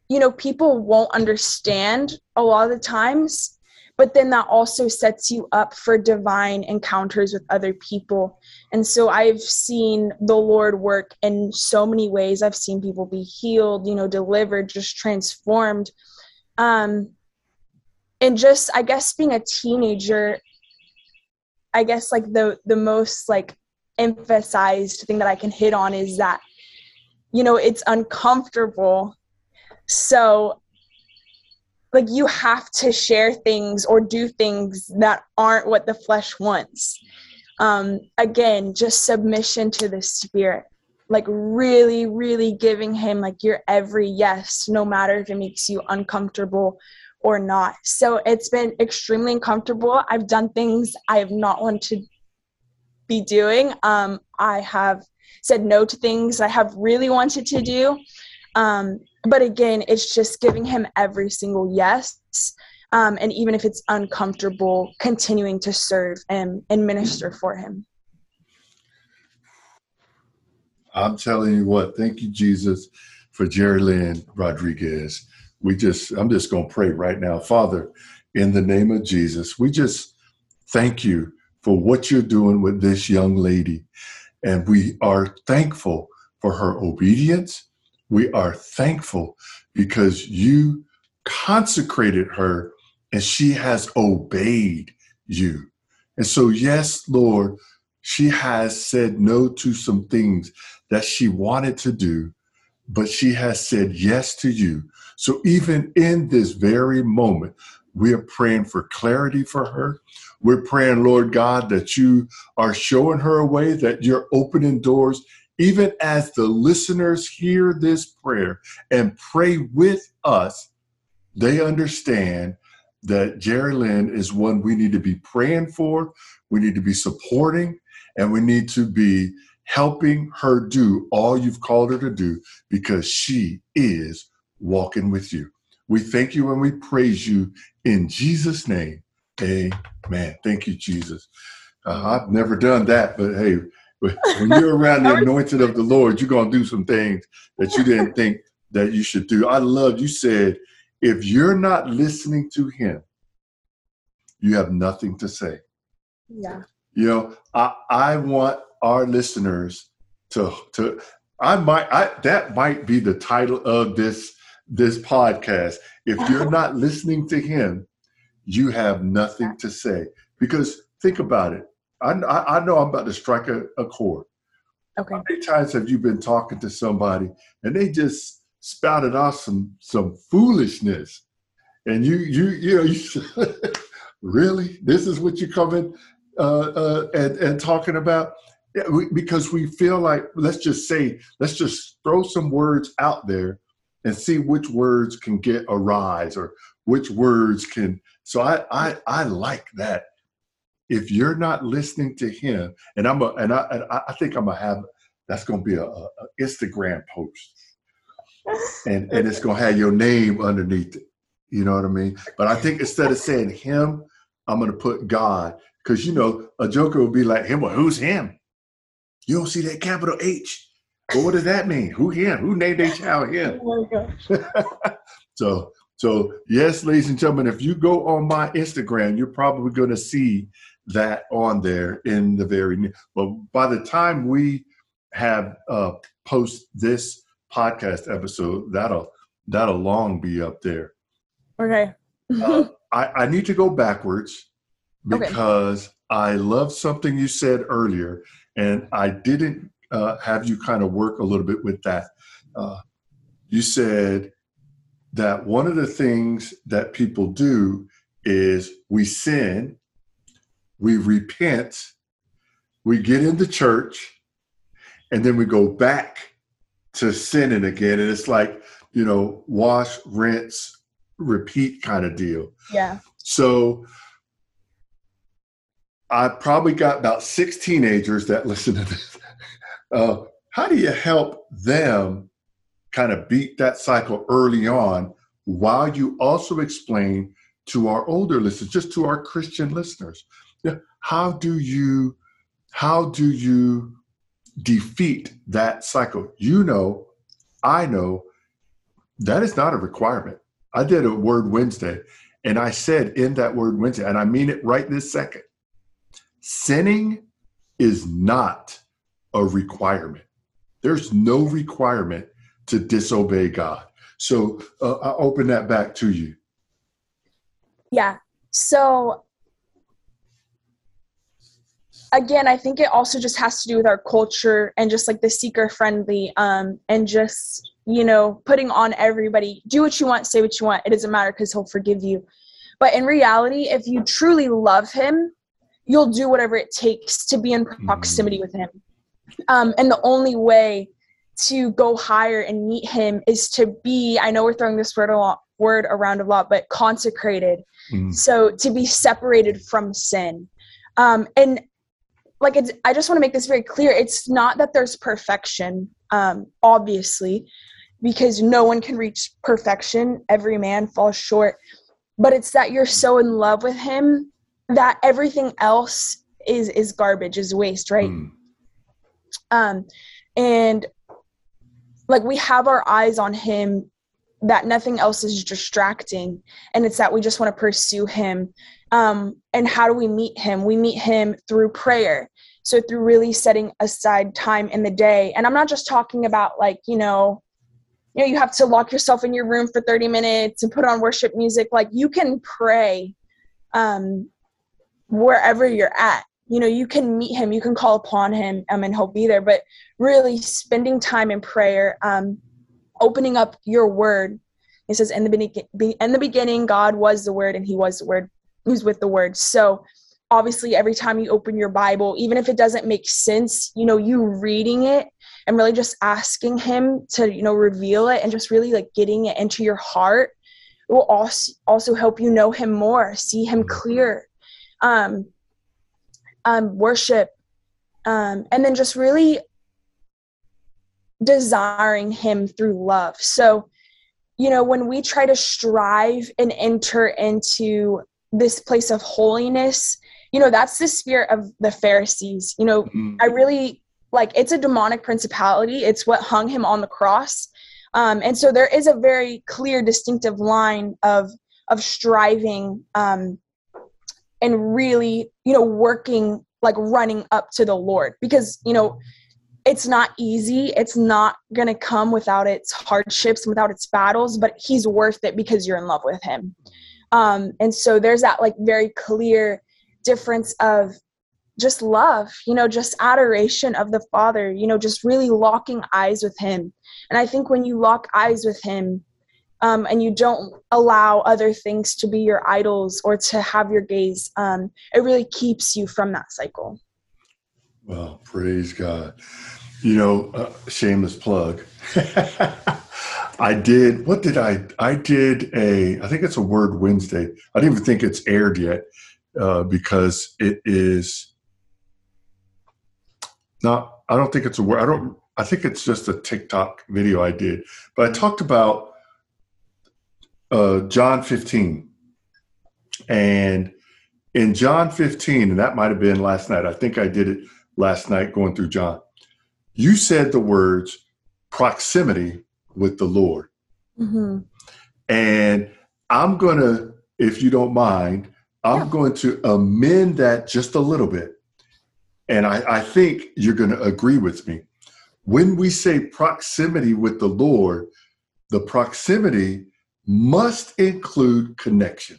[0.08, 3.58] you know people won't understand a lot of the times
[3.98, 8.38] but then that also sets you up for divine encounters with other people.
[8.72, 12.40] And so I've seen the Lord work in so many ways.
[12.40, 15.90] I've seen people be healed, you know, delivered, just transformed.
[16.58, 17.10] Um,
[18.20, 20.38] and just, I guess, being a teenager,
[21.78, 23.54] I guess like the the most like
[23.98, 26.40] emphasized thing that I can hit on is that,
[27.32, 29.14] you know, it's uncomfortable.
[29.86, 30.60] So
[31.92, 36.98] like you have to share things or do things that aren't what the flesh wants
[37.60, 40.64] um again just submission to the spirit
[41.08, 45.82] like really really giving him like your every yes no matter if it makes you
[45.88, 46.78] uncomfortable
[47.20, 47.74] or not.
[47.84, 50.02] So it's been extremely uncomfortable.
[50.08, 52.02] I've done things i have not wanted to
[53.08, 53.72] be doing.
[53.82, 55.02] Um i have
[55.42, 57.98] said no to things i have really wanted to do.
[58.54, 62.20] Um but again it's just giving him every single yes
[62.92, 67.84] um, and even if it's uncomfortable continuing to serve and, and minister for him.
[70.94, 72.88] I'm telling you what thank you jesus
[73.30, 75.27] for Jerrilynn rodriguez
[75.60, 77.38] we just i'm just going to pray right now.
[77.38, 77.90] Father
[78.34, 80.14] in the name of jesus we just
[80.70, 83.84] thank you for what you're doing with this young lady.
[84.44, 86.08] And we are thankful
[86.40, 87.68] for her obedience.
[88.08, 89.36] We are thankful
[89.74, 90.84] because you
[91.24, 92.72] consecrated her
[93.12, 94.92] and she has obeyed
[95.26, 95.66] you.
[96.16, 97.56] And so, yes, Lord,
[98.00, 100.52] she has said no to some things
[100.90, 102.32] that she wanted to do,
[102.88, 104.84] but she has said yes to you.
[105.16, 107.54] So, even in this very moment,
[107.94, 110.00] we are praying for clarity for her.
[110.40, 115.24] We're praying, Lord God, that you are showing her a way, that you're opening doors
[115.58, 120.70] even as the listeners hear this prayer and pray with us,
[121.34, 122.56] they understand
[123.02, 126.12] that Jerrilynn is one we need to be praying for,
[126.50, 127.78] we need to be supporting,
[128.16, 129.32] and we need to be
[129.68, 135.50] helping her do all you've called her to do because she is walking with you.
[135.88, 137.52] We thank you and we praise you
[137.84, 139.02] in Jesus' name.
[139.40, 140.36] Amen.
[140.42, 141.28] Thank you, Jesus.
[141.84, 143.58] Uh, I've never done that, but hey,
[144.00, 147.24] when you're around the anointed of the Lord, you're going to do some things
[147.58, 148.38] that you didn't think
[148.70, 149.48] that you should do.
[149.48, 150.58] I love you said,
[151.02, 153.02] if you're not listening to him,
[154.40, 155.60] you have nothing to say.
[156.28, 156.62] Yeah.
[156.98, 159.88] You know, I, I want our listeners
[160.30, 161.00] to to
[161.40, 164.34] I might I that might be the title of this
[164.66, 165.76] this podcast.
[166.06, 167.86] If you're not listening to him,
[168.46, 170.06] you have nothing to say.
[170.40, 171.66] Because think about it.
[172.02, 174.24] I, I, I know I'm about to strike a, a chord.
[174.98, 175.14] Okay.
[175.14, 177.30] How many times have you been talking to somebody
[177.62, 181.26] and they just spouted off some some foolishness,
[181.86, 183.22] and you you you know you
[184.20, 185.94] really this is what you're coming
[186.38, 188.34] uh, uh, and and talking about
[188.74, 193.26] yeah, we, because we feel like let's just say let's just throw some words out
[193.26, 193.58] there
[194.04, 196.52] and see which words can get a rise or
[196.84, 200.04] which words can so i i i like that.
[200.88, 204.46] If you're not listening to him and i'm a and i and i think i'm
[204.46, 204.84] gonna have
[205.28, 206.08] that's gonna be a, a
[206.40, 207.54] instagram post.
[208.86, 211.02] And and it's gonna have your name underneath it.
[211.50, 212.16] You know what i mean?
[212.38, 214.04] But i think instead of saying him
[214.46, 217.96] i'm gonna put god because you know a joker will be like him well who's
[217.96, 218.38] him
[219.26, 220.68] you don't see that capital h
[221.14, 221.90] well, what does that mean?
[221.92, 222.38] Who him?
[222.38, 223.60] Who named their child him?
[224.30, 224.96] Oh
[225.34, 229.88] so, so yes, ladies and gentlemen, if you go on my Instagram, you're probably going
[229.88, 230.48] to see
[230.88, 232.92] that on there in the very near.
[233.14, 234.64] But by the time we
[235.14, 235.92] have uh,
[236.26, 237.22] post this
[237.52, 239.10] podcast episode, that'll
[239.46, 240.92] that'll long be up there.
[241.60, 241.92] Okay.
[242.42, 244.47] uh, I, I need to go backwards
[245.06, 245.28] Okay.
[245.28, 248.22] because I love something you said earlier,
[248.56, 252.08] and I didn't uh, have you kind of work a little bit with that.
[252.54, 252.78] Uh,
[253.48, 254.32] you said
[255.12, 257.88] that one of the things that people do
[258.24, 259.76] is we sin,
[260.78, 261.82] we repent,
[262.84, 264.20] we get into church,
[265.10, 266.18] and then we go back
[266.94, 268.00] to sinning again.
[268.00, 270.82] And it's like, you know, wash, rinse,
[271.18, 272.52] repeat kind of deal.
[272.72, 272.98] yeah.
[273.18, 273.86] So
[276.10, 279.16] I probably got about six teenagers that listen to this.
[279.90, 282.28] Uh, how do you help them
[282.92, 285.14] kind of beat that cycle early on
[285.46, 290.26] while you also explain to our older listeners, just to our Christian listeners,
[291.00, 292.16] how do you
[292.70, 293.96] how do you
[294.62, 296.30] defeat that cycle?
[296.36, 297.06] You know,
[297.62, 298.24] I know
[299.20, 300.36] that is not a requirement.
[300.74, 302.00] I did a word Wednesday
[302.44, 305.42] and I said in that word Wednesday, and I mean it right this second
[306.50, 307.22] sinning
[307.78, 308.80] is not
[309.34, 310.24] a requirement.
[310.80, 312.26] There's no requirement
[312.68, 313.84] to disobey God.
[314.16, 316.36] So uh, I open that back to you.
[317.92, 318.16] Yeah.
[318.50, 319.24] So
[322.14, 325.20] again, I think it also just has to do with our culture and just like
[325.20, 330.26] the seeker friendly um and just, you know, putting on everybody, do what you want,
[330.26, 330.82] say what you want.
[330.86, 332.26] It doesn't matter cuz he'll forgive you.
[332.80, 335.34] But in reality, if you truly love him,
[335.88, 338.68] you'll do whatever it takes to be in proximity with him.
[339.48, 340.88] Um and the only way
[341.46, 345.10] to go higher and meet him is to be I know we're throwing this word
[345.10, 347.62] a lot word around a lot, but consecrated.
[347.92, 348.14] Mm.
[348.14, 350.48] So to be separated from sin.
[350.96, 351.60] Um, and
[352.40, 353.90] like it's, I just want to make this very clear.
[353.90, 357.46] It's not that there's perfection, um, obviously,
[358.00, 360.24] because no one can reach perfection.
[360.28, 361.56] Every man falls short.
[362.16, 364.32] But it's that you're so in love with him
[364.68, 368.10] that everything else is is garbage, is waste, right?
[368.10, 368.30] Mm.
[369.50, 369.86] um
[370.36, 370.86] and
[372.08, 373.90] like we have our eyes on him
[374.40, 378.52] that nothing else is distracting and it's that we just want to pursue him.
[378.92, 380.64] Um and how do we meet him?
[380.64, 382.30] We meet him through prayer.
[382.62, 385.32] So through really setting aside time in the day.
[385.34, 387.42] And i'm not just talking about like you know
[388.14, 390.84] you know you have to lock yourself in your room for 30 minutes and put
[390.84, 391.68] on worship music.
[391.72, 393.14] Like you can pray
[393.74, 394.28] um
[395.08, 396.24] wherever you're at.
[396.46, 399.26] You know you can meet him you can call upon him um, and he'll be
[399.26, 399.62] there but
[399.98, 402.38] really spending time in prayer um,
[403.00, 404.40] opening up your word.
[404.88, 407.98] It says in the beginning in the beginning god was the word and he was
[407.98, 408.30] the word
[408.64, 409.36] he was with the word.
[409.36, 409.84] So
[410.30, 413.96] obviously every time you open your bible even if it doesn't make sense you know
[413.96, 415.08] you reading it
[415.46, 419.26] and really just asking him to you know reveal it and just really like getting
[419.26, 420.30] it into your heart
[420.88, 424.27] will also also help you know him more see him clear
[424.80, 425.26] um
[426.44, 427.30] um worship
[428.04, 429.38] um and then just really
[431.22, 433.16] desiring him through love.
[433.18, 433.68] So,
[434.36, 439.98] you know, when we try to strive and enter into this place of holiness,
[440.32, 442.54] you know, that's the spirit of the Pharisees.
[442.58, 443.16] You know, mm-hmm.
[443.20, 447.48] I really like it's a demonic principality, it's what hung him on the cross.
[447.94, 451.30] Um, and so there is a very clear, distinctive line of
[451.68, 453.38] of striving um,
[454.40, 458.98] and really, you know, working like running up to the Lord because you know
[459.64, 460.72] it's not easy.
[460.76, 465.36] It's not going to come without its hardships, without its battles, but he's worth it
[465.36, 466.54] because you're in love with him.
[467.12, 469.62] Um, and so there's that like very clear
[470.04, 470.94] difference of
[471.60, 476.22] just love, you know, just adoration of the Father, you know, just really locking eyes
[476.22, 476.72] with him.
[477.10, 479.04] And I think when you lock eyes with him,
[479.60, 483.80] um, and you don't allow other things to be your idols or to have your
[483.80, 486.80] gaze, um, it really keeps you from that cycle.
[487.84, 489.14] Well, praise God.
[489.82, 491.62] You know, uh, shameless plug.
[493.40, 497.28] I did, what did I, I did a, I think it's a Word Wednesday.
[497.54, 498.82] I didn't even think it's aired yet
[499.38, 501.34] uh, because it is
[503.62, 506.84] not, I don't think it's a word, I don't, I think it's just a TikTok
[506.88, 507.62] video I did.
[507.96, 508.92] But I talked about
[510.50, 511.88] uh, John 15.
[513.08, 513.72] And
[514.34, 517.38] in John 15, and that might have been last night, I think I did it
[517.76, 519.00] last night going through John
[519.78, 521.06] you said the words
[521.50, 522.42] proximity
[522.74, 523.48] with the Lord.
[523.98, 524.40] Mm-hmm.
[525.08, 525.70] And
[526.10, 528.28] I'm going to, if you don't mind,
[528.64, 528.88] I'm yeah.
[528.90, 531.34] going to amend that just a little bit.
[532.28, 534.62] And I, I think you're going to agree with me.
[535.22, 537.86] When we say proximity with the Lord,
[538.50, 539.66] the proximity
[540.08, 542.18] must include connection.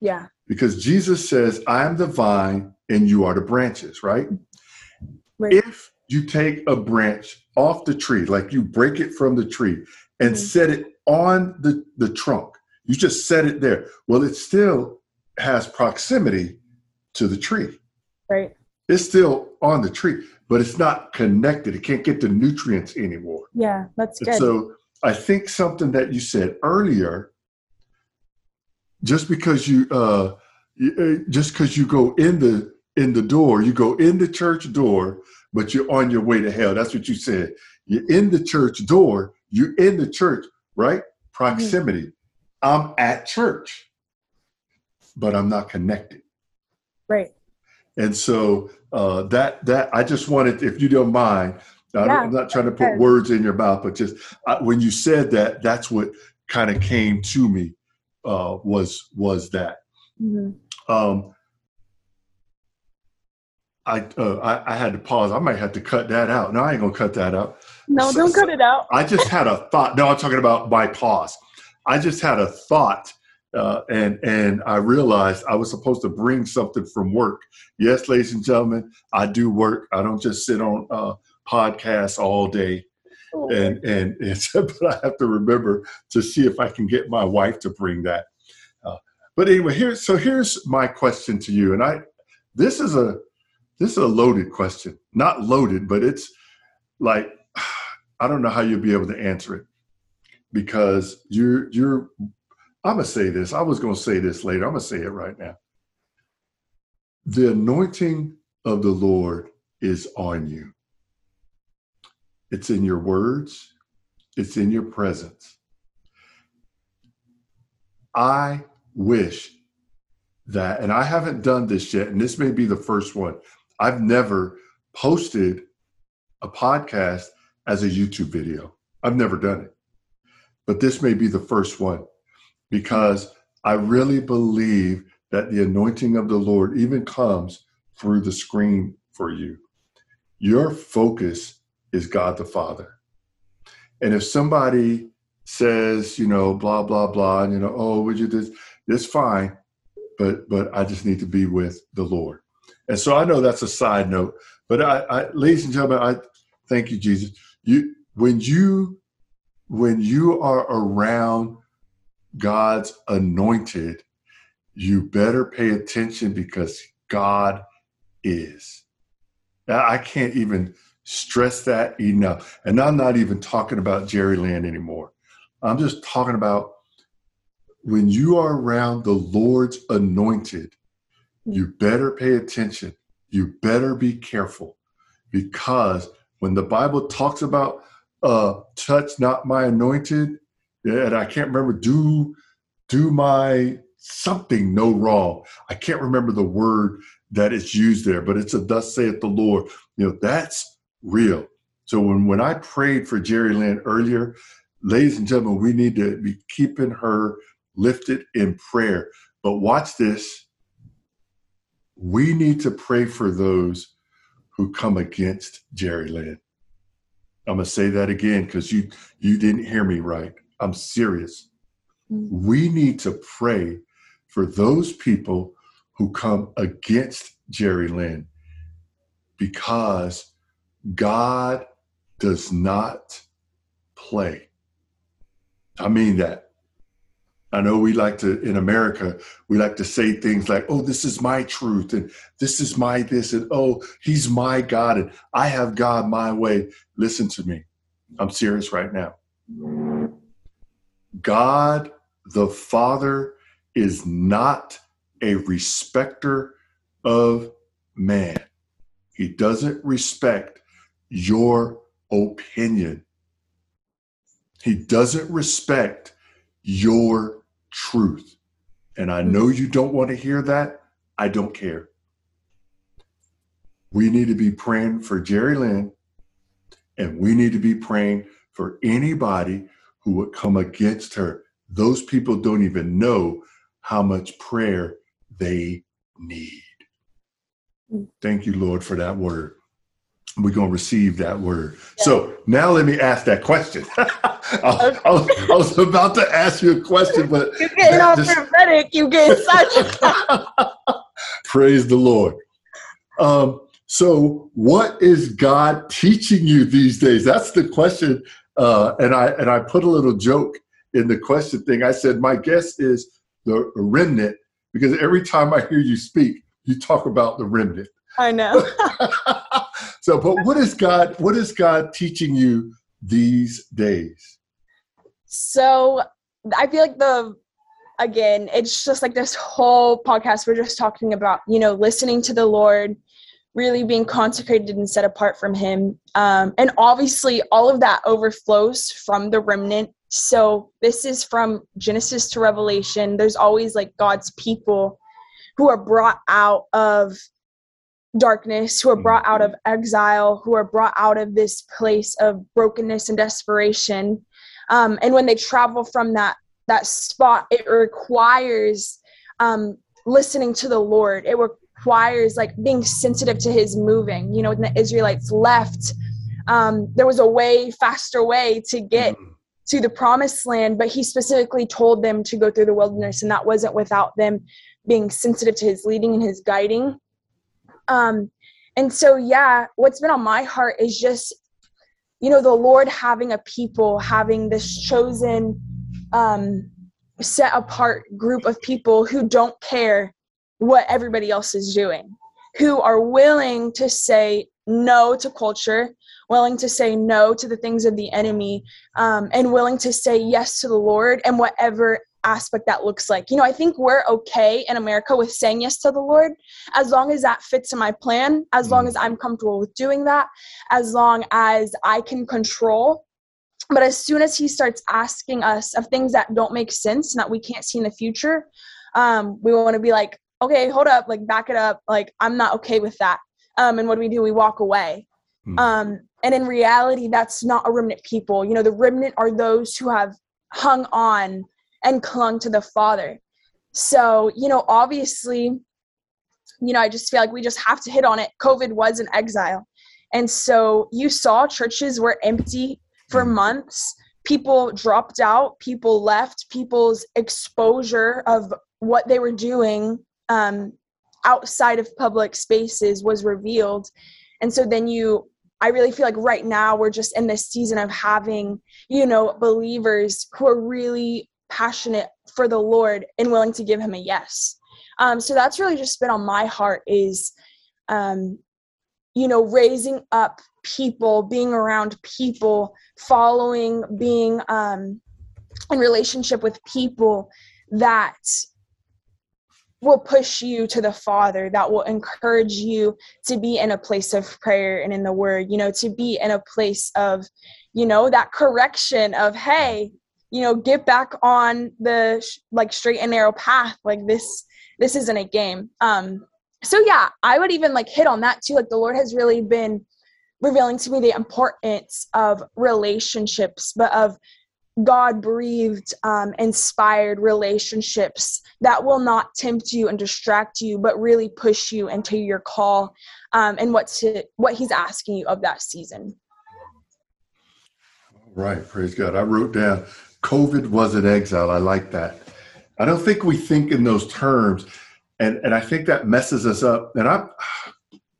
[0.00, 0.26] Yeah.
[0.46, 4.28] Because Jesus says, I am the vine and you are the branches, right?
[5.38, 5.52] right.
[5.52, 9.84] If you take a branch off the tree, like you break it from the tree
[10.20, 10.36] and mm-hmm.
[10.36, 12.54] set it on the, the trunk.
[12.84, 13.88] You just set it there.
[14.06, 15.00] Well, it still
[15.38, 16.58] has proximity
[17.14, 17.76] to the tree.
[18.30, 18.54] Right.
[18.88, 21.74] It's still on the tree, but it's not connected.
[21.74, 23.46] It can't get the nutrients anymore.
[23.54, 24.34] Yeah, that's good.
[24.34, 24.74] so
[25.04, 27.30] I think something that you said earlier,
[29.02, 30.34] just because you uh,
[30.98, 34.72] uh just because you go in the in the door, you go in the church
[34.72, 35.20] door,
[35.52, 36.74] but you're on your way to hell.
[36.74, 37.52] That's what you said.
[37.86, 41.02] You're in the church door, you're in the church, right?
[41.32, 42.06] Proximity.
[42.06, 42.10] Mm-hmm.
[42.62, 43.90] I'm at church,
[45.16, 46.22] but I'm not connected.
[47.08, 47.32] Right.
[47.98, 51.60] And so uh, that that I just wanted, if you don't mind,
[51.94, 52.20] yeah.
[52.20, 55.30] I'm not trying to put words in your mouth, but just uh, when you said
[55.32, 56.10] that, that's what
[56.48, 57.72] kind of came to me
[58.24, 59.78] uh, was was that.
[60.20, 60.92] Mm-hmm.
[60.92, 61.34] Um,
[63.86, 65.30] I, uh, I, I had to pause.
[65.30, 66.54] I might have to cut that out.
[66.54, 67.58] No, I ain't gonna cut that out.
[67.86, 68.86] No, so, don't cut it out.
[68.90, 69.96] I just had a thought.
[69.96, 71.36] No, I'm talking about my pause.
[71.86, 73.12] I just had a thought,
[73.54, 77.42] uh, and and I realized I was supposed to bring something from work.
[77.78, 79.88] Yes, ladies and gentlemen, I do work.
[79.92, 81.14] I don't just sit on uh,
[81.48, 82.84] podcasts all day.
[83.32, 87.24] And and it's, but I have to remember to see if I can get my
[87.24, 88.26] wife to bring that.
[88.84, 88.96] Uh,
[89.36, 92.00] but anyway, here so here's my question to you, and I
[92.54, 93.18] this is a
[93.78, 94.98] this is a loaded question.
[95.12, 96.32] Not loaded, but it's
[97.00, 97.32] like
[98.20, 99.66] I don't know how you'll be able to answer it
[100.52, 102.10] because you're you're
[102.84, 103.52] I'm gonna say this.
[103.52, 104.64] I was gonna say this later.
[104.64, 105.56] I'm gonna say it right now.
[107.26, 110.73] The anointing of the Lord is on you.
[112.50, 113.72] It's in your words,
[114.36, 115.56] it's in your presence.
[118.14, 119.50] I wish
[120.46, 123.36] that, and I haven't done this yet, and this may be the first one.
[123.80, 124.58] I've never
[124.94, 125.62] posted
[126.42, 127.26] a podcast
[127.66, 128.74] as a YouTube video.
[129.02, 129.74] I've never done it.
[130.66, 132.04] But this may be the first one
[132.70, 133.32] because
[133.64, 137.64] I really believe that the anointing of the Lord even comes
[137.98, 139.56] through the screen for you.
[140.38, 141.60] Your focus
[141.94, 142.94] is God the Father.
[144.00, 145.10] And if somebody
[145.44, 148.50] says, you know, blah, blah, blah, and you know, oh, would you this?
[148.86, 149.56] That's fine.
[150.18, 152.40] But but I just need to be with the Lord.
[152.88, 154.34] And so I know that's a side note,
[154.68, 156.16] but I, I ladies and gentlemen, I
[156.68, 157.30] thank you, Jesus.
[157.62, 159.00] You when you
[159.68, 161.56] when you are around
[162.36, 164.02] God's anointed,
[164.74, 167.62] you better pay attention because God
[168.22, 168.84] is.
[169.66, 170.74] I can't even
[171.04, 172.58] stress that enough.
[172.64, 175.12] And I'm not even talking about Jerrilynn anymore.
[175.62, 176.72] I'm just talking about
[177.82, 180.74] when you are around the Lord's anointed,
[181.44, 182.94] you better pay attention.
[183.28, 184.76] You better be careful
[185.30, 187.84] because when the Bible talks about
[188.24, 190.38] uh, touch not my anointed.
[190.84, 192.34] And I can't remember do
[192.88, 195.44] do my something no wrong.
[195.68, 199.26] I can't remember the word that is used there, but it's a thus saith the
[199.26, 199.70] Lord.
[199.96, 200.73] You know, that's
[201.04, 201.46] real.
[201.84, 204.34] So when, when I prayed for Jerrilynn earlier,
[204.82, 207.36] ladies and gentlemen, we need to be keeping her
[207.76, 209.10] lifted in prayer.
[209.42, 210.46] But watch this.
[211.96, 213.94] We need to pray for those
[214.56, 216.38] who come against Jerrilynn.
[217.46, 218.88] I'm gonna say that again because you
[219.18, 220.32] you didn't hear me right.
[220.60, 221.50] I'm serious.
[222.10, 222.46] Mm-hmm.
[222.46, 223.80] We need to pray
[224.28, 225.52] for those people
[225.96, 228.26] who come against Jerrilynn
[229.36, 230.33] because
[230.94, 231.66] God
[232.18, 233.20] does not
[233.94, 234.48] play.
[235.78, 236.50] I mean that.
[237.52, 239.16] I know we like to, in America,
[239.48, 243.02] we like to say things like, oh, this is my truth, and this is my
[243.02, 246.70] this, and oh, he's my God, and I have God my way.
[246.96, 247.64] Listen to me.
[248.18, 249.14] I'm serious right now.
[251.20, 251.92] God
[252.26, 253.34] the Father
[253.74, 254.78] is not
[255.22, 256.54] a respecter
[257.04, 257.52] of
[257.94, 258.36] man.
[259.12, 260.60] He doesn't respect
[261.08, 263.04] your opinion.
[264.62, 266.14] He doesn't respect
[266.62, 268.36] your truth.
[268.96, 270.82] And I know you don't want to hear that.
[271.18, 271.88] I don't care.
[273.92, 275.92] We need to be praying for Jerrilynn,
[276.98, 279.66] and we need to be praying for anybody
[280.00, 281.44] who would come against her.
[281.68, 283.44] Those people don't even know
[283.80, 284.96] how much prayer
[285.36, 285.84] they
[286.18, 286.62] need.
[288.20, 289.56] Thank you, Lord, for that word.
[290.36, 291.76] We're going to receive that word.
[291.98, 292.04] Yeah.
[292.04, 293.84] So now let me ask that question.
[293.96, 298.16] I, I, was, I, was, about to ask you a question, but you're getting all
[298.16, 298.34] just...
[298.34, 298.92] prophetic.
[298.92, 300.00] You get such.
[301.44, 302.34] Praise the Lord.
[303.18, 307.24] Um, so, what is God teaching you these days?
[307.24, 308.22] That's the question.
[308.56, 310.58] Uh, and I and I put a little joke
[310.94, 311.82] in the question thing.
[311.82, 314.36] I said my guess is the remnant
[314.72, 317.88] because every time I hear you speak, you talk about the remnant.
[318.18, 318.66] I know.
[320.04, 321.18] so, but what is God?
[321.18, 324.38] What is God teaching you these days?
[325.24, 326.02] So,
[326.54, 327.34] I feel like the
[327.98, 330.46] again, it's just like this whole podcast.
[330.46, 332.96] We're just talking about you know listening to the Lord,
[333.54, 338.90] really being consecrated and set apart from Him, um, and obviously all of that overflows
[338.90, 339.88] from the remnant.
[340.08, 343.16] So this is from Genesis to Revelation.
[343.16, 344.98] There's always like God's people
[345.56, 347.16] who are brought out of
[348.18, 349.72] darkness, who are brought out of mm-hmm.
[349.72, 354.24] exile, who are brought out of this place of brokenness and desperation.
[354.70, 358.98] Um, and when they travel from that that spot, it requires
[359.38, 361.26] um, listening to the Lord.
[361.26, 364.34] It requires like being sensitive to His moving.
[364.34, 365.92] You know, when the Israelites left,
[366.46, 369.32] um, there was a way, faster way to get mm-hmm.
[369.68, 373.30] to the promised land, but He specifically told them to go through the wilderness, and
[373.30, 374.40] that wasn't without them
[374.86, 376.98] being sensitive to His leading and His guiding.
[377.88, 378.30] Um,
[378.76, 381.34] and so, yeah, what's been on my heart is just,
[382.20, 385.60] you know, the Lord having a people, having this chosen,
[386.12, 386.70] um,
[387.20, 390.12] set apart group of people who don't care
[390.58, 392.16] what everybody else is doing,
[392.56, 395.90] who are willing to say no to culture,
[396.28, 398.64] willing to say no to the things of the enemy,
[398.96, 403.30] um, and willing to say yes to the Lord and whatever aspect that looks like.
[403.30, 406.32] You know, I think we're okay in America with saying yes to the Lord
[406.74, 408.88] as long as that fits in my plan, as long mm.
[408.88, 410.28] as I'm comfortable with doing that,
[410.70, 413.04] as long as I can control.
[413.70, 417.20] But as soon as He starts asking us of things that don't make sense and
[417.20, 418.46] that we can't see in the future,
[418.94, 421.80] um, we want to be like, okay, hold up, like back it up.
[421.88, 423.18] Like, I'm not okay with that.
[423.56, 424.22] Um, and what do we do?
[424.22, 425.06] We walk away.
[425.46, 425.58] Mm.
[425.58, 428.44] Um, and in reality, that's not a remnant people.
[428.44, 430.14] You know, the remnant are those who have
[430.52, 431.44] hung on
[431.84, 433.20] and clung to the Father.
[433.72, 435.50] So, you know, obviously,
[436.60, 438.30] you know, I just feel like we just have to hit on it.
[438.40, 439.66] COVID was an exile.
[440.12, 442.80] And so you saw churches were empty
[443.10, 443.34] for mm.
[443.34, 443.94] months.
[444.24, 450.72] People dropped out, people left, people's exposure of what they were doing um,
[451.24, 453.88] outside of public spaces was revealed.
[454.40, 455.28] And so then you
[455.60, 458.60] I really feel like right now we're just in this season of having,
[458.90, 463.94] you know, believers who are really passionate for the Lord and willing to give him
[463.94, 464.56] a yes.
[464.98, 467.32] Um, so that's really just been on my heart is,
[467.88, 468.38] um,
[469.14, 475.00] you know, raising up people, being around people, following, being um,
[475.70, 477.30] in relationship with people
[477.70, 478.16] that
[479.80, 482.96] will push you to the Father, that will encourage you
[483.26, 486.18] to be in a place of prayer and in the Word, you know, to be
[486.20, 487.24] in a place of,
[487.74, 489.92] you know, that correction of, hey,
[490.34, 492.20] you know, get back on the
[492.50, 493.78] like straight and narrow path.
[493.84, 494.44] Like this,
[494.80, 495.70] this isn't a game.
[495.80, 496.26] Um,
[496.64, 498.54] so yeah, I would even like hit on that too.
[498.54, 499.86] Like the Lord has really been
[500.40, 504.18] revealing to me the importance of relationships, but of
[504.82, 511.28] God breathed, um, inspired relationships that will not tempt you and distract you, but really
[511.28, 512.92] push you into your call
[513.34, 516.16] um, and what to what He's asking you of that season.
[518.34, 519.14] Right, praise God.
[519.14, 519.86] I wrote down
[520.24, 521.50] COVID was an exile.
[521.50, 522.18] I like that.
[522.78, 524.66] I don't think we think in those terms,
[525.20, 526.92] and and I think that messes us up.
[526.96, 527.26] And I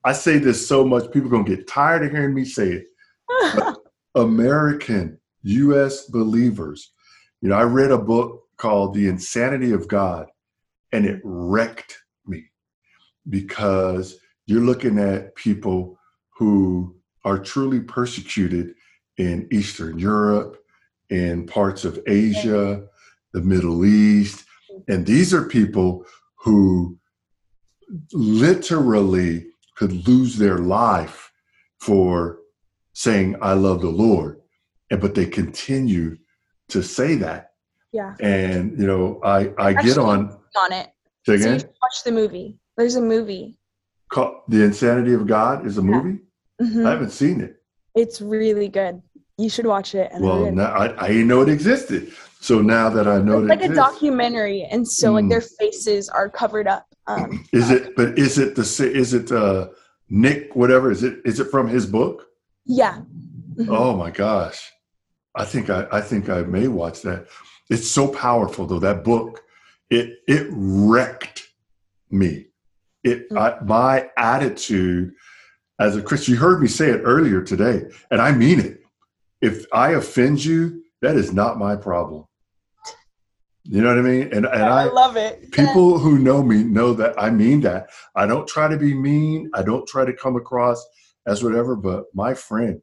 [0.05, 2.85] I say this so much, people are gonna get tired of hearing me say
[3.31, 3.77] it.
[4.15, 6.07] American U.S.
[6.07, 6.93] believers.
[7.41, 10.27] You know, I read a book called The Insanity of God,
[10.93, 12.45] and it wrecked me
[13.29, 15.99] because you're looking at people
[16.37, 16.95] who
[17.25, 18.75] are truly persecuted
[19.17, 20.64] in Eastern Europe,
[21.11, 22.85] in parts of Asia,
[23.33, 24.45] the Middle East.
[24.89, 26.05] And these are people
[26.37, 26.99] who
[28.13, 29.47] literally
[29.77, 31.33] could lose their life
[31.81, 32.39] for
[32.93, 34.41] saying, I love the Lord
[34.91, 36.17] and but they continue
[36.69, 37.53] to say that.
[37.93, 38.15] Yeah.
[38.21, 40.89] And you know, I I Actually, get on on it.
[41.27, 41.61] Say again?
[41.61, 42.59] So watch the movie.
[42.77, 43.57] There's a movie.
[44.11, 46.21] Called The Insanity of God is a movie.
[46.61, 46.67] Yeah.
[46.67, 46.87] Mm-hmm.
[46.87, 47.57] I haven't seen it.
[47.95, 49.03] It's really good.
[49.37, 50.13] You should watch it.
[50.21, 52.13] well, now, I, I didn't know it existed.
[52.41, 55.15] So now that I know it's like it a documentary, and so mm.
[55.15, 56.87] like their faces are covered up.
[57.07, 57.97] Um, is it?
[57.97, 58.63] But is it the?
[58.63, 59.69] Is it uh,
[60.11, 60.55] Nick?
[60.55, 61.21] Whatever is it?
[61.25, 62.27] Is it from his book?
[62.67, 63.01] Yeah.
[63.57, 63.71] Mm-hmm.
[63.73, 64.71] Oh my gosh.
[65.35, 67.27] I think I, I think I may watch that.
[67.71, 68.79] It's so powerful though.
[68.79, 69.41] That book,
[69.91, 71.49] it it wrecked
[72.11, 72.47] me.
[73.03, 73.39] It mm-hmm.
[73.39, 75.15] I, my attitude
[75.81, 76.35] as a Christian.
[76.35, 78.84] You heard me say it earlier today, and I mean it.
[79.45, 82.25] If I offend you, that is not my problem.
[83.65, 84.23] You know what I mean?
[84.33, 85.53] And and I, I love it.
[85.53, 87.91] People who know me know that I mean that.
[88.17, 89.51] I don't try to be mean.
[89.53, 90.83] I don't try to come across
[91.27, 91.77] as whatever.
[91.77, 92.81] But my friend,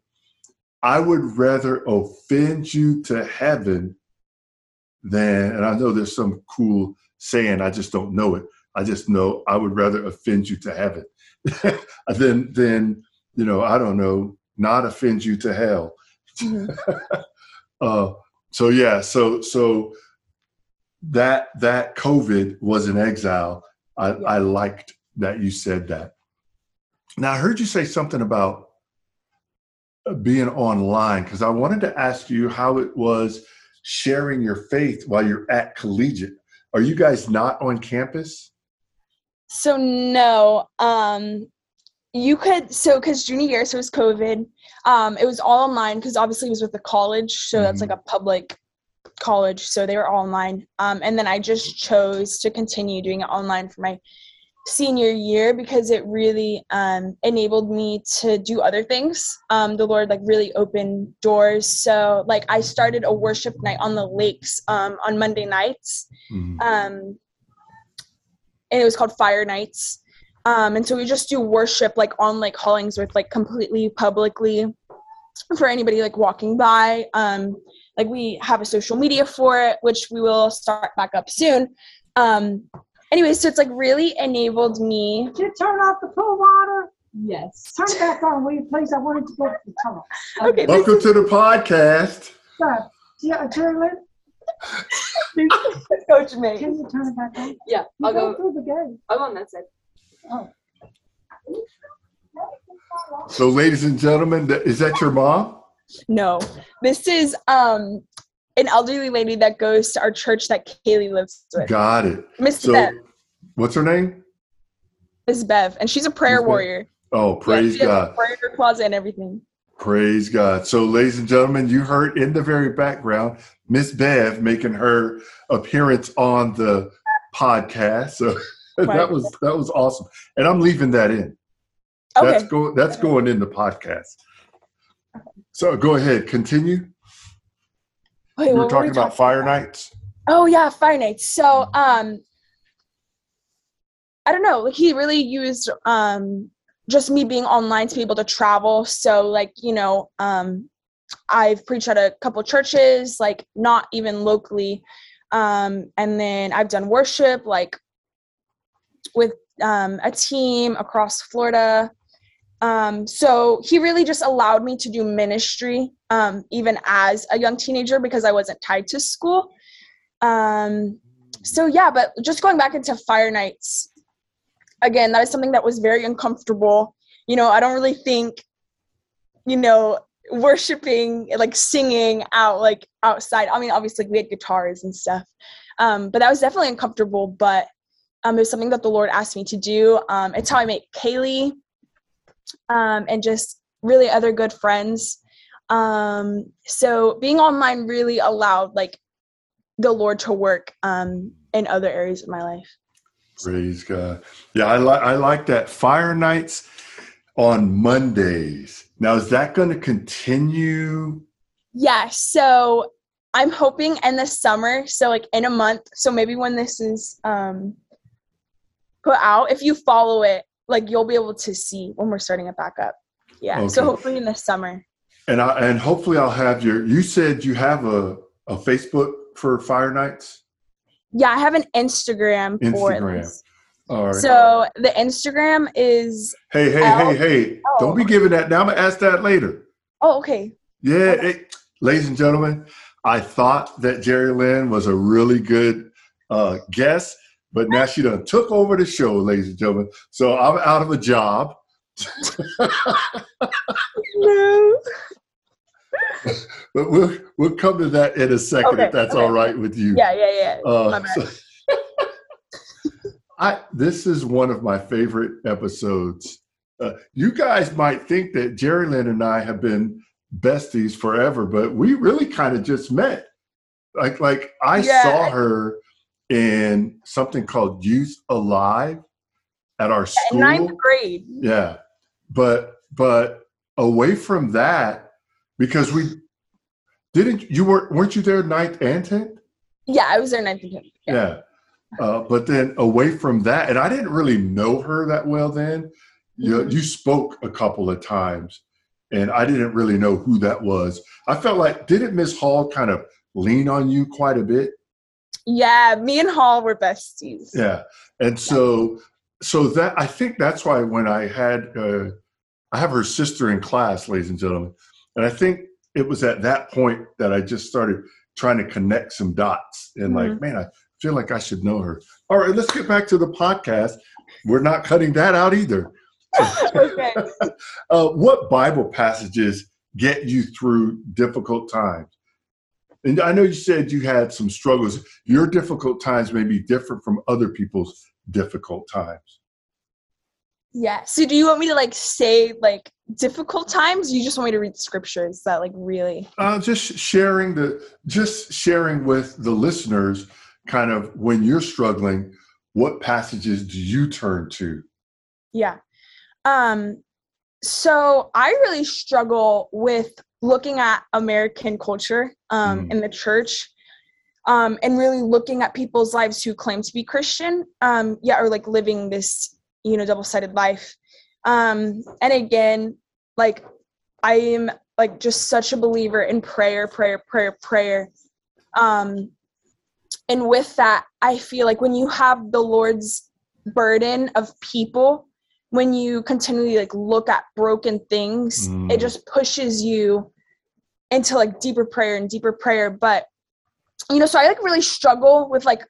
[0.83, 3.95] I would rather offend you to heaven
[5.01, 8.43] than, and I know there's some cool saying, I just don't know it.
[8.75, 11.05] I just know I would rather offend you to heaven
[12.07, 13.03] than, than,
[13.35, 15.95] you know, I don't know, not offend you to hell.
[16.39, 17.21] Mm-hmm.
[17.81, 18.13] uh,
[18.51, 19.93] so yeah, so, so
[21.09, 23.63] that, that COVID was an exile.
[23.97, 24.27] I, yeah.
[24.27, 26.13] I liked that you said that.
[27.17, 28.69] Now I heard you say something about
[30.21, 33.45] being online because I wanted to ask you how it was
[33.83, 36.33] sharing your faith while you're at collegiate.
[36.73, 38.51] Are you guys not on campus?
[39.47, 41.47] So no, um,
[42.13, 44.45] you could so because junior year, so it was COVID.
[44.85, 47.63] Um, it was all online because obviously it was with the college, so mm-hmm.
[47.63, 48.57] that's like a public
[49.19, 50.65] college, so they were all online.
[50.79, 53.97] Um, and then I just chose to continue doing it online for my
[54.67, 59.37] senior year because it really um, enabled me to do other things.
[59.49, 61.81] Um, the Lord like really opened doors.
[61.81, 66.59] So like I started a worship night on the lakes um, on Monday nights, mm-hmm.
[66.59, 67.17] um,
[68.69, 70.00] and it was called Fire Nights.
[70.45, 74.65] Um, and so we just do worship like on Lake Hollingsworth, like completely publicly
[75.57, 77.05] for anybody like walking by.
[77.13, 77.57] Um,
[77.97, 81.75] like we have a social media for it, which we will start back up soon.
[82.15, 82.63] Um,
[83.11, 85.29] anyway, so it's like really enabled me.
[85.35, 86.91] Did you turn off the pool water?
[87.13, 87.73] Yes.
[87.77, 88.93] Turn it back on, will you please?
[88.93, 90.05] I wanted to go to the top.
[90.43, 90.65] Okay.
[90.65, 92.31] Welcome to the podcast.
[92.63, 92.87] Uh,
[93.21, 93.89] yeah, Jerry
[96.09, 96.57] Coach me.
[96.57, 97.55] Can you turn it back on?
[97.67, 98.99] Yeah, you I'll go, go through the game.
[99.09, 99.63] I'll go on that side.
[103.29, 105.61] So, ladies and gentlemen, is that your mom?
[106.07, 106.39] No,
[106.81, 108.03] this is um
[108.57, 111.67] an elderly lady that goes to our church that Kaylee lives with.
[111.67, 112.25] Got it.
[112.39, 112.93] Miss so, Bev.
[113.55, 114.23] What's her name?
[115.27, 116.87] Miss Bev, and she's a prayer warrior.
[117.11, 118.15] Oh, praise yeah, God!
[118.15, 119.41] prayer closet and everything.
[119.77, 120.67] Praise God.
[120.67, 125.19] So, ladies and gentlemen, you heard in the very background Miss Bev making her
[125.49, 126.91] appearance on the
[127.35, 128.11] podcast.
[128.11, 128.37] So.
[128.93, 130.07] that was that was awesome,
[130.37, 131.37] and I'm leaving that in.
[132.17, 132.31] Okay.
[132.31, 134.15] That's go that's going in the podcast.
[135.51, 136.87] So go ahead, continue.
[138.37, 139.61] Wait, you were talking we about talking fire about?
[139.61, 139.91] nights.
[140.27, 141.25] Oh yeah, fire nights.
[141.27, 142.19] So um,
[144.25, 144.59] I don't know.
[144.61, 146.49] Like he really used um
[146.89, 148.85] just me being online to be able to travel.
[148.85, 150.69] So like you know um,
[151.29, 154.81] I've preached at a couple churches, like not even locally,
[155.31, 157.77] um, and then I've done worship like
[159.15, 161.91] with um, a team across Florida.
[162.61, 167.57] Um, so he really just allowed me to do ministry um, even as a young
[167.57, 169.49] teenager because I wasn't tied to school.
[170.21, 170.99] Um,
[171.43, 173.91] so yeah, but just going back into fire nights,
[174.81, 176.95] again, that is something that was very uncomfortable.
[177.27, 178.43] You know, I don't really think,
[179.45, 179.99] you know,
[180.31, 183.47] worshiping like singing out like outside.
[183.47, 185.23] I mean, obviously we had guitars and stuff,
[185.79, 187.27] um, but that was definitely uncomfortable.
[187.27, 187.67] But
[188.23, 190.01] um, it was something that the Lord asked me to do.
[190.09, 191.53] Um, it's how I met Kaylee,
[192.69, 195.19] um, and just really other good friends.
[195.69, 198.97] Um, so being online really allowed like
[199.77, 202.67] the Lord to work um, in other areas of my life.
[203.41, 204.23] Praise God.
[204.53, 205.69] Yeah, I like I like that.
[205.69, 206.69] Fire nights
[207.35, 208.85] on Mondays.
[208.99, 211.21] Now, is that going to continue?
[211.73, 212.09] Yeah.
[212.09, 212.91] So
[213.33, 217.19] I'm hoping in the summer, so like in a month, so maybe when this is
[217.23, 217.75] um,
[219.03, 222.47] put out, if you follow it, like you'll be able to see when we're starting
[222.47, 222.95] it back up.
[223.41, 223.67] Yeah.
[223.67, 224.85] So hopefully in the summer.
[225.27, 226.85] And I and hopefully I'll have your.
[226.85, 230.43] You said you have a a Facebook for Fire Nights.
[231.13, 233.21] Yeah, I have an Instagram, for Instagram.
[233.21, 233.43] this.
[233.89, 234.15] All right.
[234.15, 237.61] So the Instagram is hey, hey, Al- hey, hey!
[237.65, 237.77] Oh.
[237.79, 238.49] Don't be giving that.
[238.49, 239.67] Now I'm gonna ask that later.
[240.01, 240.53] oh okay.
[240.81, 241.29] Yeah, Okay.
[241.29, 242.65] it- ladies and gentlemen,
[243.03, 245.91] I thought that Jerrilynn was a really good
[246.29, 247.17] uh, guest,
[247.53, 249.89] but now she done took over the show, ladies and gentlemen.
[250.09, 251.55] So I'm out of a job.
[254.15, 254.79] No.
[256.73, 259.21] But we'll we'll come to that in a second Okay, if that's okay.
[259.23, 259.93] all right with you.
[259.97, 260.31] Yeah, yeah,
[260.65, 260.71] yeah.
[260.71, 261.27] Uh, so-
[263.39, 266.39] I this is one of my favorite episodes.
[266.79, 270.01] Uh, you guys might think that Jerrilynn and I have been
[270.39, 273.25] besties forever, but we really kind of just met.
[273.93, 275.03] Like like I Yeah.
[275.03, 275.75] saw her
[276.31, 278.99] in something called Youth Alive
[279.79, 280.39] at our In school.
[280.39, 281.25] ninth grade.
[281.27, 281.77] Yeah.
[282.29, 283.41] But but
[283.77, 285.11] away from that,
[285.59, 286.03] because we
[287.13, 289.39] didn't you weren't weren't you there ninth and tenth?
[289.85, 290.85] Yeah, I was there ninth and tenth.
[291.05, 291.41] Yeah.
[291.99, 295.91] Uh, but then away from that, and I didn't really know her that well then.
[296.37, 296.71] You, Mhm.
[296.71, 298.61] you spoke a couple of times,
[299.11, 301.01] and I didn't really know who that was.
[301.27, 303.05] I felt like, didn't Miss Hall kind of
[303.35, 304.71] lean on you quite a bit?
[305.45, 307.49] Yeah, me and Hall were besties.
[307.53, 307.83] Yeah.
[308.19, 308.99] And so,
[309.41, 312.11] so that I think that's why when I had, uh,
[312.71, 314.73] I have her sister in class, ladies and gentlemen,
[315.15, 315.61] and I think
[315.95, 318.03] it was at that point that I just started
[318.37, 320.65] trying to connect some dots and like, man, I
[321.01, 322.01] feel like I should know her.
[322.29, 323.93] All right, let's get back to the podcast.
[324.45, 325.91] We're not cutting that out either.
[326.75, 327.13] okay.
[327.89, 332.07] Uh, what Bible passages get you through difficult times?
[333.03, 335.03] And I know you said you had some struggles.
[335.25, 339.39] Your difficult times may be different from other people's difficult times.
[340.73, 341.03] Yeah.
[341.03, 344.11] So do you want me to like say like difficult times?
[344.13, 348.53] You just want me to read scriptures that like really Uh, just sharing the, just
[348.53, 350.27] sharing with the listeners,
[350.67, 352.33] kind of when you're struggling,
[352.73, 354.83] what passages do you turn to?
[355.51, 355.77] Yeah.
[356.45, 357.03] Um
[357.63, 362.91] so I really struggle with looking at American culture um Mm.
[362.93, 363.69] in the church
[364.47, 368.49] um and really looking at people's lives who claim to be Christian um yeah or
[368.49, 370.95] like living this you know double-sided life.
[371.45, 372.97] Um and again
[373.37, 373.63] like
[374.23, 378.09] I am like just such a believer in prayer prayer prayer prayer
[378.79, 379.31] um
[380.29, 383.29] and with that I feel like when you have the Lord's
[383.73, 385.27] burden of people
[385.71, 388.91] when you continually like look at broken things Mm.
[388.91, 390.31] it just pushes you
[391.09, 392.89] into like deeper prayer and deeper prayer.
[392.89, 393.25] But
[394.11, 395.83] you know so i like really struggle with like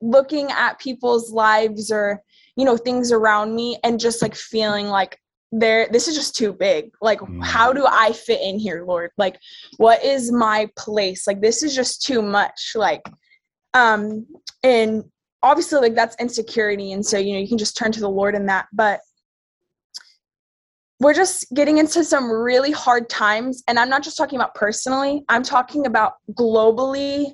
[0.00, 2.22] looking at people's lives or
[2.56, 5.18] you know things around me and just like feeling like
[5.50, 6.90] there this is just too big.
[7.00, 7.42] Like Mm.
[7.44, 9.10] how do i fit in here lord?
[9.18, 9.38] Like
[9.78, 11.26] what is my place?
[11.26, 12.72] Like this is just too much.
[12.74, 13.02] Like
[13.72, 14.26] um
[14.62, 15.04] and
[15.44, 18.34] obviously like that's insecurity and so you know you can just turn to the lord
[18.34, 19.00] in that but
[21.00, 25.22] we're just getting into some really hard times and i'm not just talking about personally
[25.28, 27.26] i'm talking about globally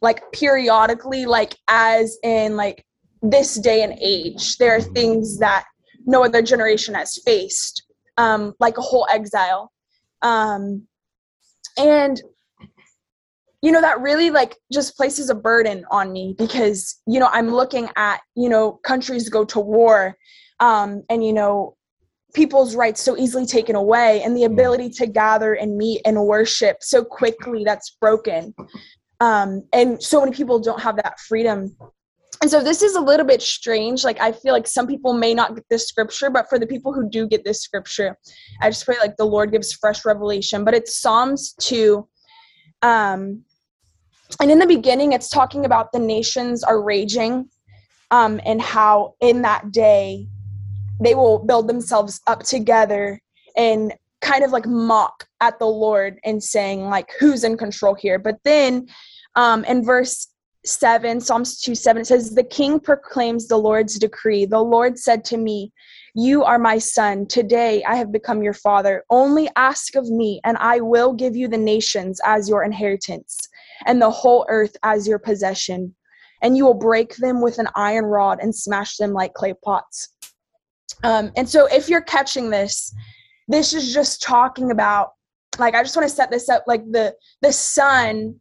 [0.00, 2.82] like periodically like as in like
[3.22, 5.64] this day and age there are things that
[6.06, 7.84] no other generation has faced
[8.16, 9.70] um like a whole exile
[10.22, 10.82] um
[11.76, 12.22] and
[13.62, 17.48] you know that really like just places a burden on me because you know i'm
[17.48, 20.16] looking at you know countries go to war
[20.60, 21.76] um and you know
[22.32, 26.76] people's rights so easily taken away and the ability to gather and meet and worship
[26.80, 28.54] so quickly that's broken
[29.20, 31.74] um and so many people don't have that freedom
[32.42, 34.02] and so this is a little bit strange.
[34.02, 36.94] Like I feel like some people may not get this scripture, but for the people
[36.94, 38.16] who do get this scripture,
[38.62, 40.64] I just pray like the Lord gives fresh revelation.
[40.64, 42.08] But it's Psalms 2.
[42.80, 43.44] Um
[44.40, 47.48] and in the beginning it's talking about the nations are raging
[48.10, 50.26] um and how in that day
[51.00, 53.20] they will build themselves up together
[53.56, 58.18] and kind of like mock at the Lord and saying like who's in control here.
[58.18, 58.86] But then
[59.34, 60.28] um in verse
[60.66, 64.44] 7, Psalms 2 7, it says, The king proclaims the Lord's decree.
[64.44, 65.72] The Lord said to me,
[66.14, 67.26] You are my son.
[67.26, 69.04] Today I have become your father.
[69.08, 73.38] Only ask of me, and I will give you the nations as your inheritance,
[73.86, 75.94] and the whole earth as your possession.
[76.42, 80.08] And you will break them with an iron rod and smash them like clay pots.
[81.02, 82.94] Um, and so, if you're catching this,
[83.48, 85.10] this is just talking about,
[85.58, 88.40] like, I just want to set this up like the the son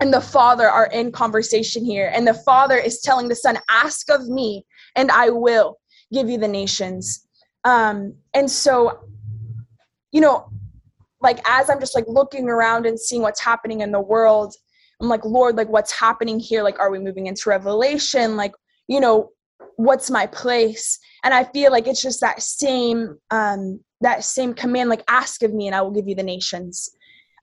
[0.00, 4.10] and the father are in conversation here and the father is telling the son ask
[4.10, 4.64] of me
[4.96, 5.78] and i will
[6.12, 7.26] give you the nations
[7.64, 9.00] um and so
[10.12, 10.50] you know
[11.20, 14.54] like as i'm just like looking around and seeing what's happening in the world
[15.00, 16.62] i'm like lord like what's happening here?
[16.62, 18.36] Like are we moving into revelation?
[18.36, 18.52] Like
[18.86, 19.30] you know
[19.76, 20.98] what's my place?
[21.24, 25.52] And i feel like it's just that same um that same command like ask of
[25.52, 26.90] me and i will give you the nations.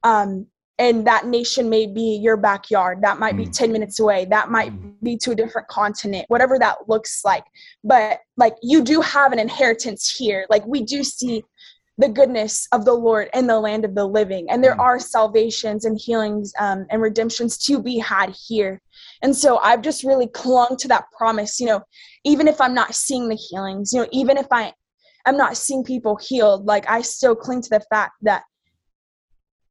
[0.03, 0.47] Um
[0.77, 3.01] and that nation may be your backyard.
[3.01, 3.51] That might be mm.
[3.53, 4.25] 10 minutes away.
[4.25, 4.93] That might mm.
[5.01, 7.45] be to a different continent whatever that looks like.
[7.83, 10.45] But like you do have an inheritance here.
[10.49, 11.43] Like we do see
[11.97, 14.79] the goodness of the lord in the land of the living and there mm.
[14.79, 18.81] are salvations and healings um, and redemptions to be had here
[19.21, 21.81] and so i've just really clung to that promise you know
[22.23, 26.17] even if i'm not seeing the healings you know even if i'm not seeing people
[26.17, 28.43] healed like i still cling to the fact that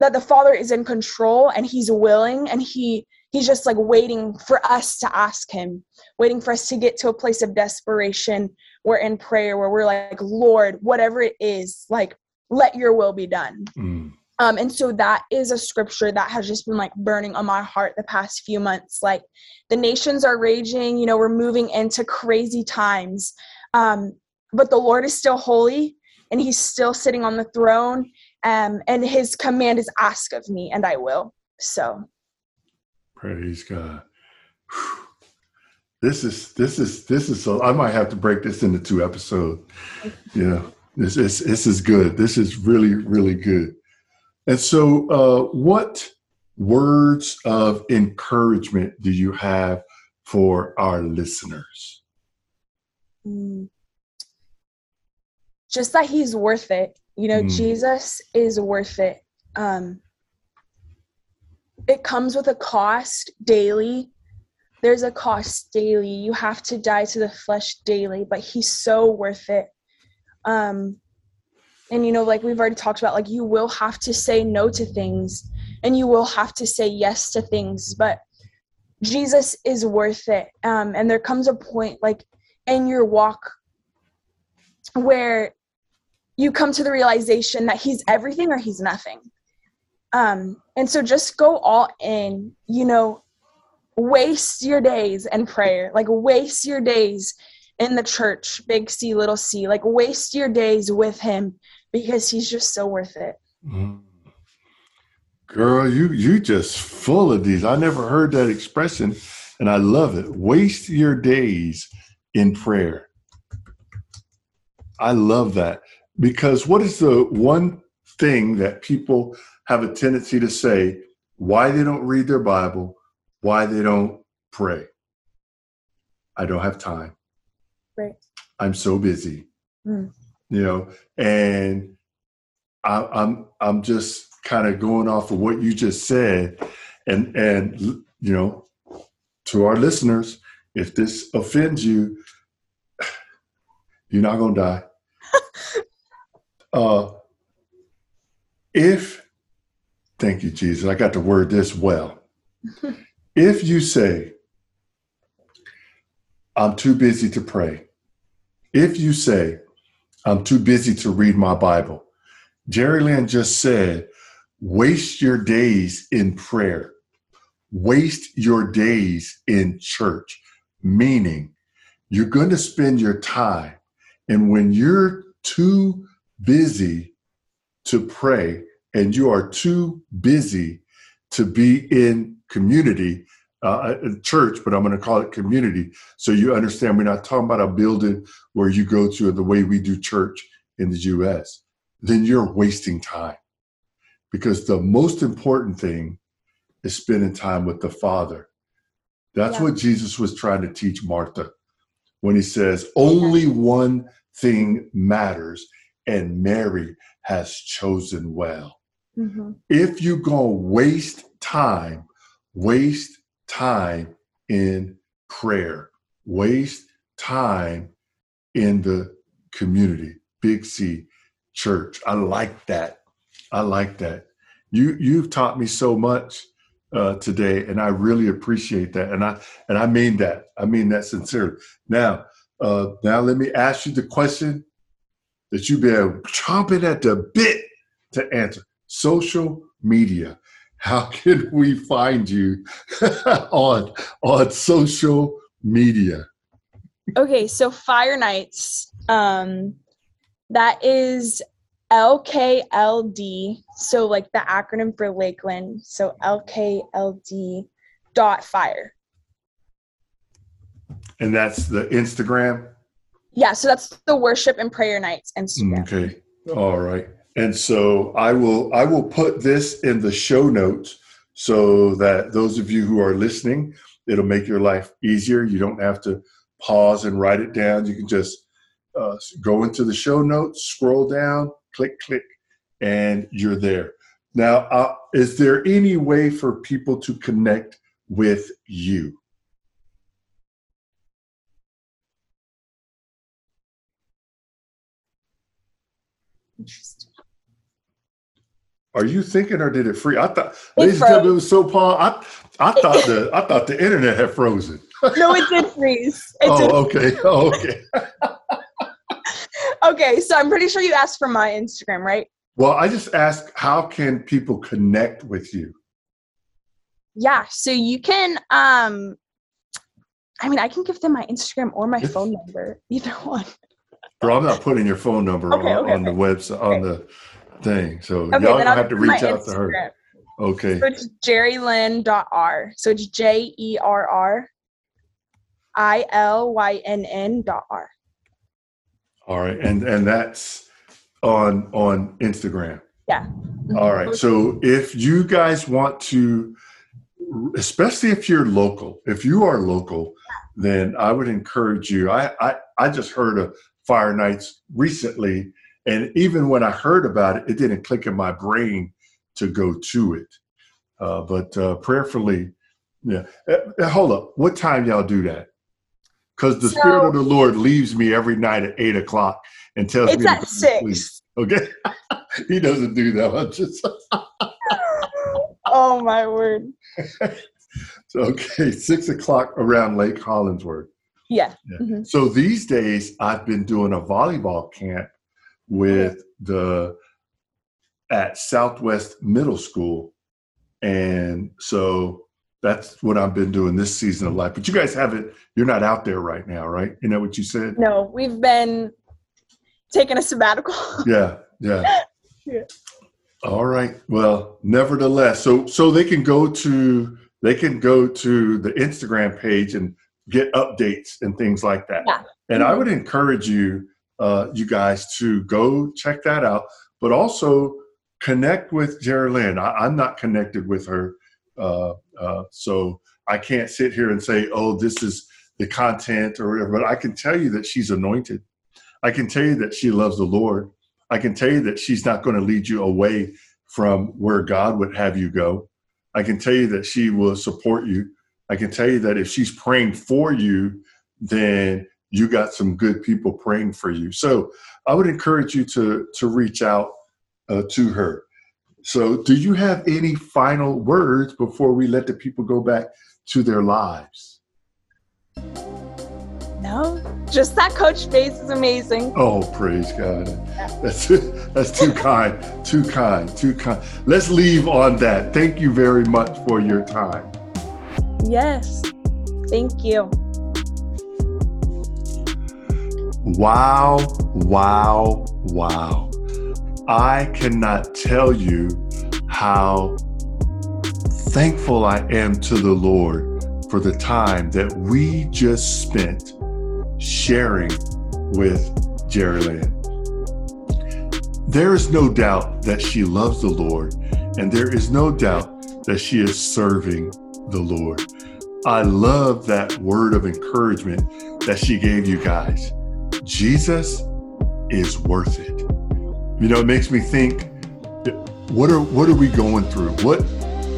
[0.00, 4.32] that the father is in control and he's willing and he he's just like waiting
[4.46, 5.84] for us to ask him
[6.18, 8.48] waiting for us to get to a place of desperation.
[8.84, 12.16] We're in prayer where we're like lord whatever it is like
[12.48, 13.64] let your will be done.
[13.76, 14.12] Mm.
[14.38, 17.62] um and so that is a scripture that has just been like burning on my
[17.62, 19.00] heart the past few months.
[19.02, 19.22] Like
[19.68, 23.34] the nations are raging you know we're moving into crazy times.
[23.74, 24.12] Um
[24.52, 25.96] but the lord is still holy
[26.30, 28.10] and he's still sitting on the throne
[28.44, 31.34] um, and his command is ask of me and i will.
[31.58, 32.04] So
[33.24, 34.02] praise god
[34.70, 35.06] Whew.
[36.02, 39.02] this is this is this is so i might have to break this into two
[39.02, 39.62] episodes
[40.34, 40.62] yeah
[40.96, 43.74] this is this is good this is really really good
[44.46, 46.06] and so uh, what
[46.58, 49.82] words of encouragement do you have
[50.24, 52.02] for our listeners
[53.26, 53.68] mm.
[55.70, 57.56] just that he's worth it you know, mm.
[57.56, 59.24] Jesus is worth it.
[59.56, 60.00] Um,
[61.86, 64.10] it comes with a cost daily.
[64.82, 66.08] There's a cost daily.
[66.10, 69.66] You have to die to the flesh daily, but he's so worth it.
[70.44, 70.96] Um,
[71.90, 74.68] and you know, like we've already talked about, like you will have to say no
[74.70, 75.50] to things
[75.82, 78.18] and you will have to say yes to things, but
[79.02, 80.48] Jesus is worth it.
[80.62, 82.24] Um, and there comes a point like
[82.66, 83.38] in your walk
[84.94, 85.54] where
[86.36, 89.20] you come to the realization that he's everything or he's nothing.
[90.14, 93.24] Um, and so just go all in, you know,
[93.96, 97.34] waste your days in prayer, like waste your days
[97.80, 101.58] in the church, big C, little c, like waste your days with him
[101.92, 103.34] because he's just so worth it.
[103.66, 104.02] Mm.
[105.48, 107.64] Girl, you you just full of these.
[107.64, 109.16] I never heard that expression
[109.58, 110.28] and I love it.
[110.28, 111.88] Waste your days
[112.34, 113.08] in prayer.
[115.00, 115.82] I love that.
[116.20, 117.82] Because what is the one
[118.20, 119.36] thing that people
[119.66, 121.00] have a tendency to say
[121.36, 122.96] why they don't read their Bible,
[123.40, 124.86] why they don't pray?
[126.36, 127.16] I don't have time.
[127.96, 128.14] Right.
[128.58, 129.46] I'm so busy.
[129.86, 130.12] Mm.
[130.50, 131.96] You know, and
[132.82, 136.58] I, I'm I'm just kind of going off of what you just said,
[137.06, 138.66] and and you know,
[139.46, 140.38] to our listeners,
[140.74, 142.18] if this offends you,
[144.08, 144.82] you're not gonna die.
[146.72, 147.12] Uh,
[148.74, 149.23] if,
[150.24, 152.18] thank you, Jesus, I got to word this well.
[153.36, 154.32] if you say,
[156.56, 157.88] I'm too busy to pray,
[158.72, 159.58] if you say,
[160.24, 162.04] I'm too busy to read my Bible,
[162.70, 164.08] Jerrilynn just said,
[164.62, 166.94] waste your days in prayer,
[167.70, 170.40] waste your days in church,
[170.82, 171.52] meaning
[172.08, 173.74] you're going to spend your time.
[174.30, 176.06] And when you're too
[176.40, 177.12] busy
[177.84, 178.64] to pray
[178.94, 180.80] and you are too busy
[181.32, 183.26] to be in community,
[183.62, 185.90] uh, church, but I'm going to call it community.
[186.16, 189.64] So you understand, we're not talking about a building where you go to the way
[189.64, 190.46] we do church
[190.78, 191.62] in the U.S.
[192.00, 193.36] Then you're wasting time,
[194.30, 196.18] because the most important thing
[196.84, 198.48] is spending time with the Father.
[199.34, 199.64] That's Yeah.
[199.64, 201.50] what Jesus was trying to teach Martha
[202.20, 205.66] when he says, "Only one thing matters,
[206.06, 208.76] and Mary has chosen well."
[209.14, 212.06] Hmm if you gonna waste time,
[212.54, 214.16] waste time
[214.48, 214.96] in
[215.28, 215.90] prayer,
[216.26, 216.86] waste
[217.16, 217.90] time
[218.54, 219.16] in the
[219.52, 221.06] community, Big C
[221.52, 222.00] Church.
[222.06, 223.00] I like that.
[223.52, 224.26] I like that.
[224.70, 226.44] You you've taught me so much
[226.92, 229.12] uh, today, and I really appreciate that.
[229.12, 230.46] And I and I mean that.
[230.58, 231.56] I mean that sincerely.
[231.88, 232.26] Now,
[232.60, 234.64] uh, now let me ask you the question
[235.50, 237.64] that you've been chomping at the bit
[238.12, 238.62] to answer
[238.94, 240.38] social media.
[240.76, 242.64] How can we find you
[243.50, 243.92] on
[244.22, 246.26] on social media?
[247.16, 249.74] Okay, so Fire Nights, um,
[250.50, 251.42] that is
[251.92, 253.58] LKLD.
[253.76, 255.82] So like the acronym for Lakeland.
[255.82, 257.66] So LKLD
[258.14, 258.94] dot fire.
[261.20, 262.68] And that's the Instagram.
[263.32, 265.82] Yeah, so that's the worship and prayer nights Instagram.
[265.82, 266.22] Okay.
[266.54, 267.08] All right.
[267.36, 270.98] And so I will I will put this in the show notes
[271.34, 273.74] so that those of you who are listening,
[274.06, 275.42] it'll make your life easier.
[275.44, 276.22] You don't have to
[276.62, 277.86] pause and write it down.
[277.86, 278.38] You can just
[278.98, 282.22] uh, go into the show notes, scroll down, click, click,
[282.80, 283.92] and you're there.
[284.34, 287.78] Now, uh, is there any way for people to connect
[288.08, 289.18] with you?
[296.58, 297.13] Interesting.
[298.94, 300.16] Are you thinking, or did it free?
[300.16, 301.96] I thought, ladies and gentlemen, it was so Paul.
[301.98, 302.24] I,
[302.60, 304.80] I thought the I thought the internet had frozen.
[305.18, 306.34] No, it did freeze.
[306.40, 306.70] It did.
[306.72, 307.12] Oh, okay.
[307.24, 307.82] Oh, okay.
[309.84, 312.26] Okay, so I'm pretty sure you asked for my Instagram, right?
[312.56, 315.74] Well, I just asked, how can people connect with you?
[317.14, 319.16] Yeah, so you can um
[320.40, 323.44] I mean, I can give them my Instagram or my phone number, either one.
[324.20, 326.18] Bro, I'm not putting your phone number Okay, on, okay, on the okay.
[326.18, 327.06] website on the
[327.62, 329.68] thing, so Okay, y'all gonna have to give you my reach out to her.
[329.68, 329.90] Instagram.
[330.40, 330.80] Okay.
[330.80, 332.72] So it's jerrilynn.r.
[332.76, 334.48] So it's J E R R
[335.76, 337.88] I L Y N N dot R.
[339.26, 340.68] All right, and and that's
[341.22, 342.80] on on Instagram.
[343.08, 343.26] Yeah.
[343.76, 344.14] All right.
[344.14, 346.54] So if you guys want to,
[347.56, 350.14] especially if you're local, if you are local,
[350.56, 352.10] then I would encourage you.
[352.10, 355.52] I I, I just heard of Fire Nights recently,
[355.86, 358.92] and even when I heard about it, it didn't click in my brain
[359.36, 360.28] to go to it.
[361.00, 362.50] Uh, but uh, prayerfully,
[363.02, 363.24] yeah.
[363.48, 364.32] Uh, uh, hold up.
[364.36, 365.48] What time y'all do that?
[366.36, 369.42] Because the Spirit of the Lord leaves me every night at eight o'clock
[369.76, 371.22] and tells It's me to at six.
[371.36, 371.68] Okay.
[372.48, 373.52] he doesn't do that.
[373.52, 373.86] Just
[375.66, 376.72] Oh my word.
[378.08, 378.70] so, okay.
[378.70, 380.88] Six o'clock around Lake Hollingsworth.
[381.28, 381.54] Yeah.
[381.70, 381.78] Yeah.
[381.78, 382.06] Mhm.
[382.06, 385.08] So these days I've been doing a volleyball camp
[385.74, 386.96] with the
[388.10, 390.12] at Southwest Middle School.
[390.82, 392.26] And so
[392.62, 394.54] that's what I've been doing this season of life.
[394.54, 396.96] But you guys haven't, you're not out there right now, right?
[397.02, 397.78] You know what you said?
[397.78, 398.92] No, we've been
[399.92, 400.74] taking a sabbatical.
[401.06, 402.00] Yeah, yeah.
[402.46, 402.62] Yeah.
[403.42, 403.96] All right.
[404.08, 409.74] Well, nevertheless, so so they can go to they can go to the Instagram page
[409.74, 409.94] and
[410.30, 412.04] get updates and things like that.
[412.06, 412.22] Yeah.
[412.48, 412.78] And I Mhm.
[412.78, 413.88] would encourage you,
[414.18, 416.64] uh, you guys, to go check that out,
[417.00, 417.74] but also
[418.20, 419.58] connect with Geraldine.
[419.58, 421.14] I, I'm not connected with her,
[421.58, 425.26] uh, uh, so I can't sit here and say, "Oh, this is
[425.58, 426.80] the content" or whatever.
[426.80, 428.42] But I can tell you that she's anointed.
[429.02, 430.70] I can tell you that she loves the Lord.
[431.10, 433.34] I can tell you that she's not going to lead you away
[433.66, 435.68] from where God would have you go.
[436.14, 438.10] I can tell you that she will support you.
[438.48, 440.82] I can tell you that if she's praying for you,
[441.20, 444.12] then you got some good people praying for you.
[444.12, 444.52] So
[444.86, 446.92] I would encourage you to to reach out
[447.48, 448.24] uh, to her.
[448.82, 452.86] So, do you have any final words before we let the people go back
[453.30, 454.40] to their lives?
[456.60, 457.02] No,
[457.32, 459.12] just that coach face is amazing.
[459.16, 460.26] Oh, praise God.
[460.82, 461.08] That's
[461.54, 463.82] that's too kind, too kind, too kind.
[464.06, 465.34] Let's leave on that.
[465.34, 467.32] Thank you very much for your time.
[468.22, 468.82] Yes.
[469.48, 470.10] Thank you.
[473.26, 476.10] Wow, wow, wow.
[476.86, 478.68] I cannot tell you
[479.28, 479.96] how
[481.30, 486.34] thankful I am to the Lord for the time that we just spent
[486.98, 487.70] sharing
[488.34, 489.62] with Jerry
[491.48, 493.94] There is no doubt that she loves the Lord,
[494.36, 497.10] and there is no doubt that she is serving
[497.48, 498.02] the Lord.
[498.66, 501.08] I love that word of encouragement
[501.46, 502.70] that she gave you guys.
[503.24, 504.02] Jesus
[504.68, 505.58] is worth it.
[506.40, 507.50] You know, it makes me think
[508.50, 509.90] what are what are we going through?
[510.04, 510.20] What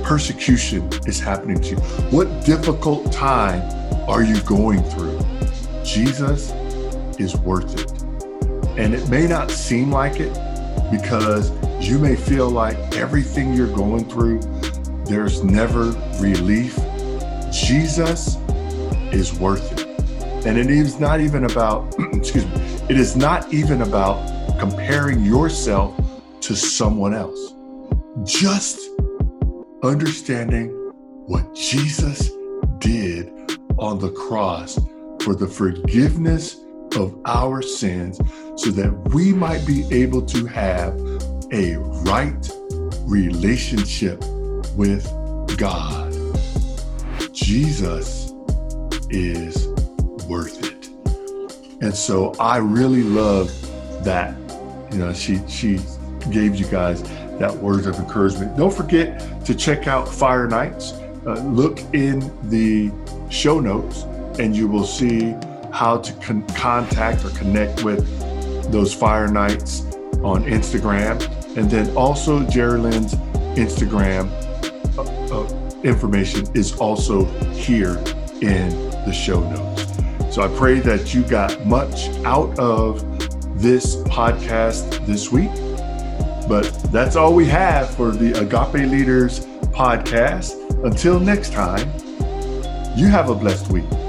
[0.04, 1.76] persecution is happening to you?
[2.10, 3.60] What difficult time
[4.08, 5.18] are you going through?
[5.84, 6.52] Jesus
[7.18, 7.90] is worth it.
[8.78, 10.32] And it may not seem like it
[10.90, 11.50] because
[11.84, 14.40] you may feel like everything you're going through,
[15.04, 15.90] there's never
[16.20, 16.78] relief.
[17.50, 18.36] Jesus
[19.12, 19.75] is worth it.
[20.46, 22.52] And it is not even about, excuse me,
[22.88, 24.16] it is not even about
[24.60, 26.00] comparing yourself
[26.42, 27.52] to someone else.
[28.22, 28.90] Just
[29.82, 30.70] understanding
[31.26, 32.30] what Jesus
[32.78, 33.32] did
[33.76, 34.78] on the cross
[35.20, 36.60] for the forgiveness
[36.94, 38.18] of our sins
[38.54, 40.94] so that we might be able to have
[41.52, 41.74] a
[42.06, 42.48] right
[43.00, 44.24] relationship
[44.76, 45.04] with
[45.58, 46.14] God.
[47.32, 48.32] Jesus
[49.10, 49.75] is
[50.28, 50.88] worth it.
[51.82, 53.50] And so I really love
[54.04, 54.36] that.
[54.92, 55.80] You know, she she
[56.30, 57.02] gave you guys
[57.38, 58.56] that word of encouragement.
[58.56, 60.92] Don't forget to check out Fire Nights.
[61.26, 62.20] Uh, look in
[62.50, 62.90] the
[63.30, 64.02] show notes
[64.38, 65.34] and you will see
[65.72, 68.06] how to con- contact or connect with
[68.70, 69.82] those Fire Nights
[70.22, 71.20] on Instagram.
[71.56, 73.14] And then also Jerrilynn's
[73.58, 74.30] Instagram
[74.98, 77.98] uh, uh, information is also here
[78.40, 78.70] in
[79.04, 79.85] the show notes.
[80.36, 83.00] So I pray that you got much out of
[83.58, 85.48] this podcast this week.
[86.46, 90.84] But that's all we have for the Agape Leaders podcast.
[90.84, 91.90] Until next time,
[92.98, 94.05] you have a blessed week.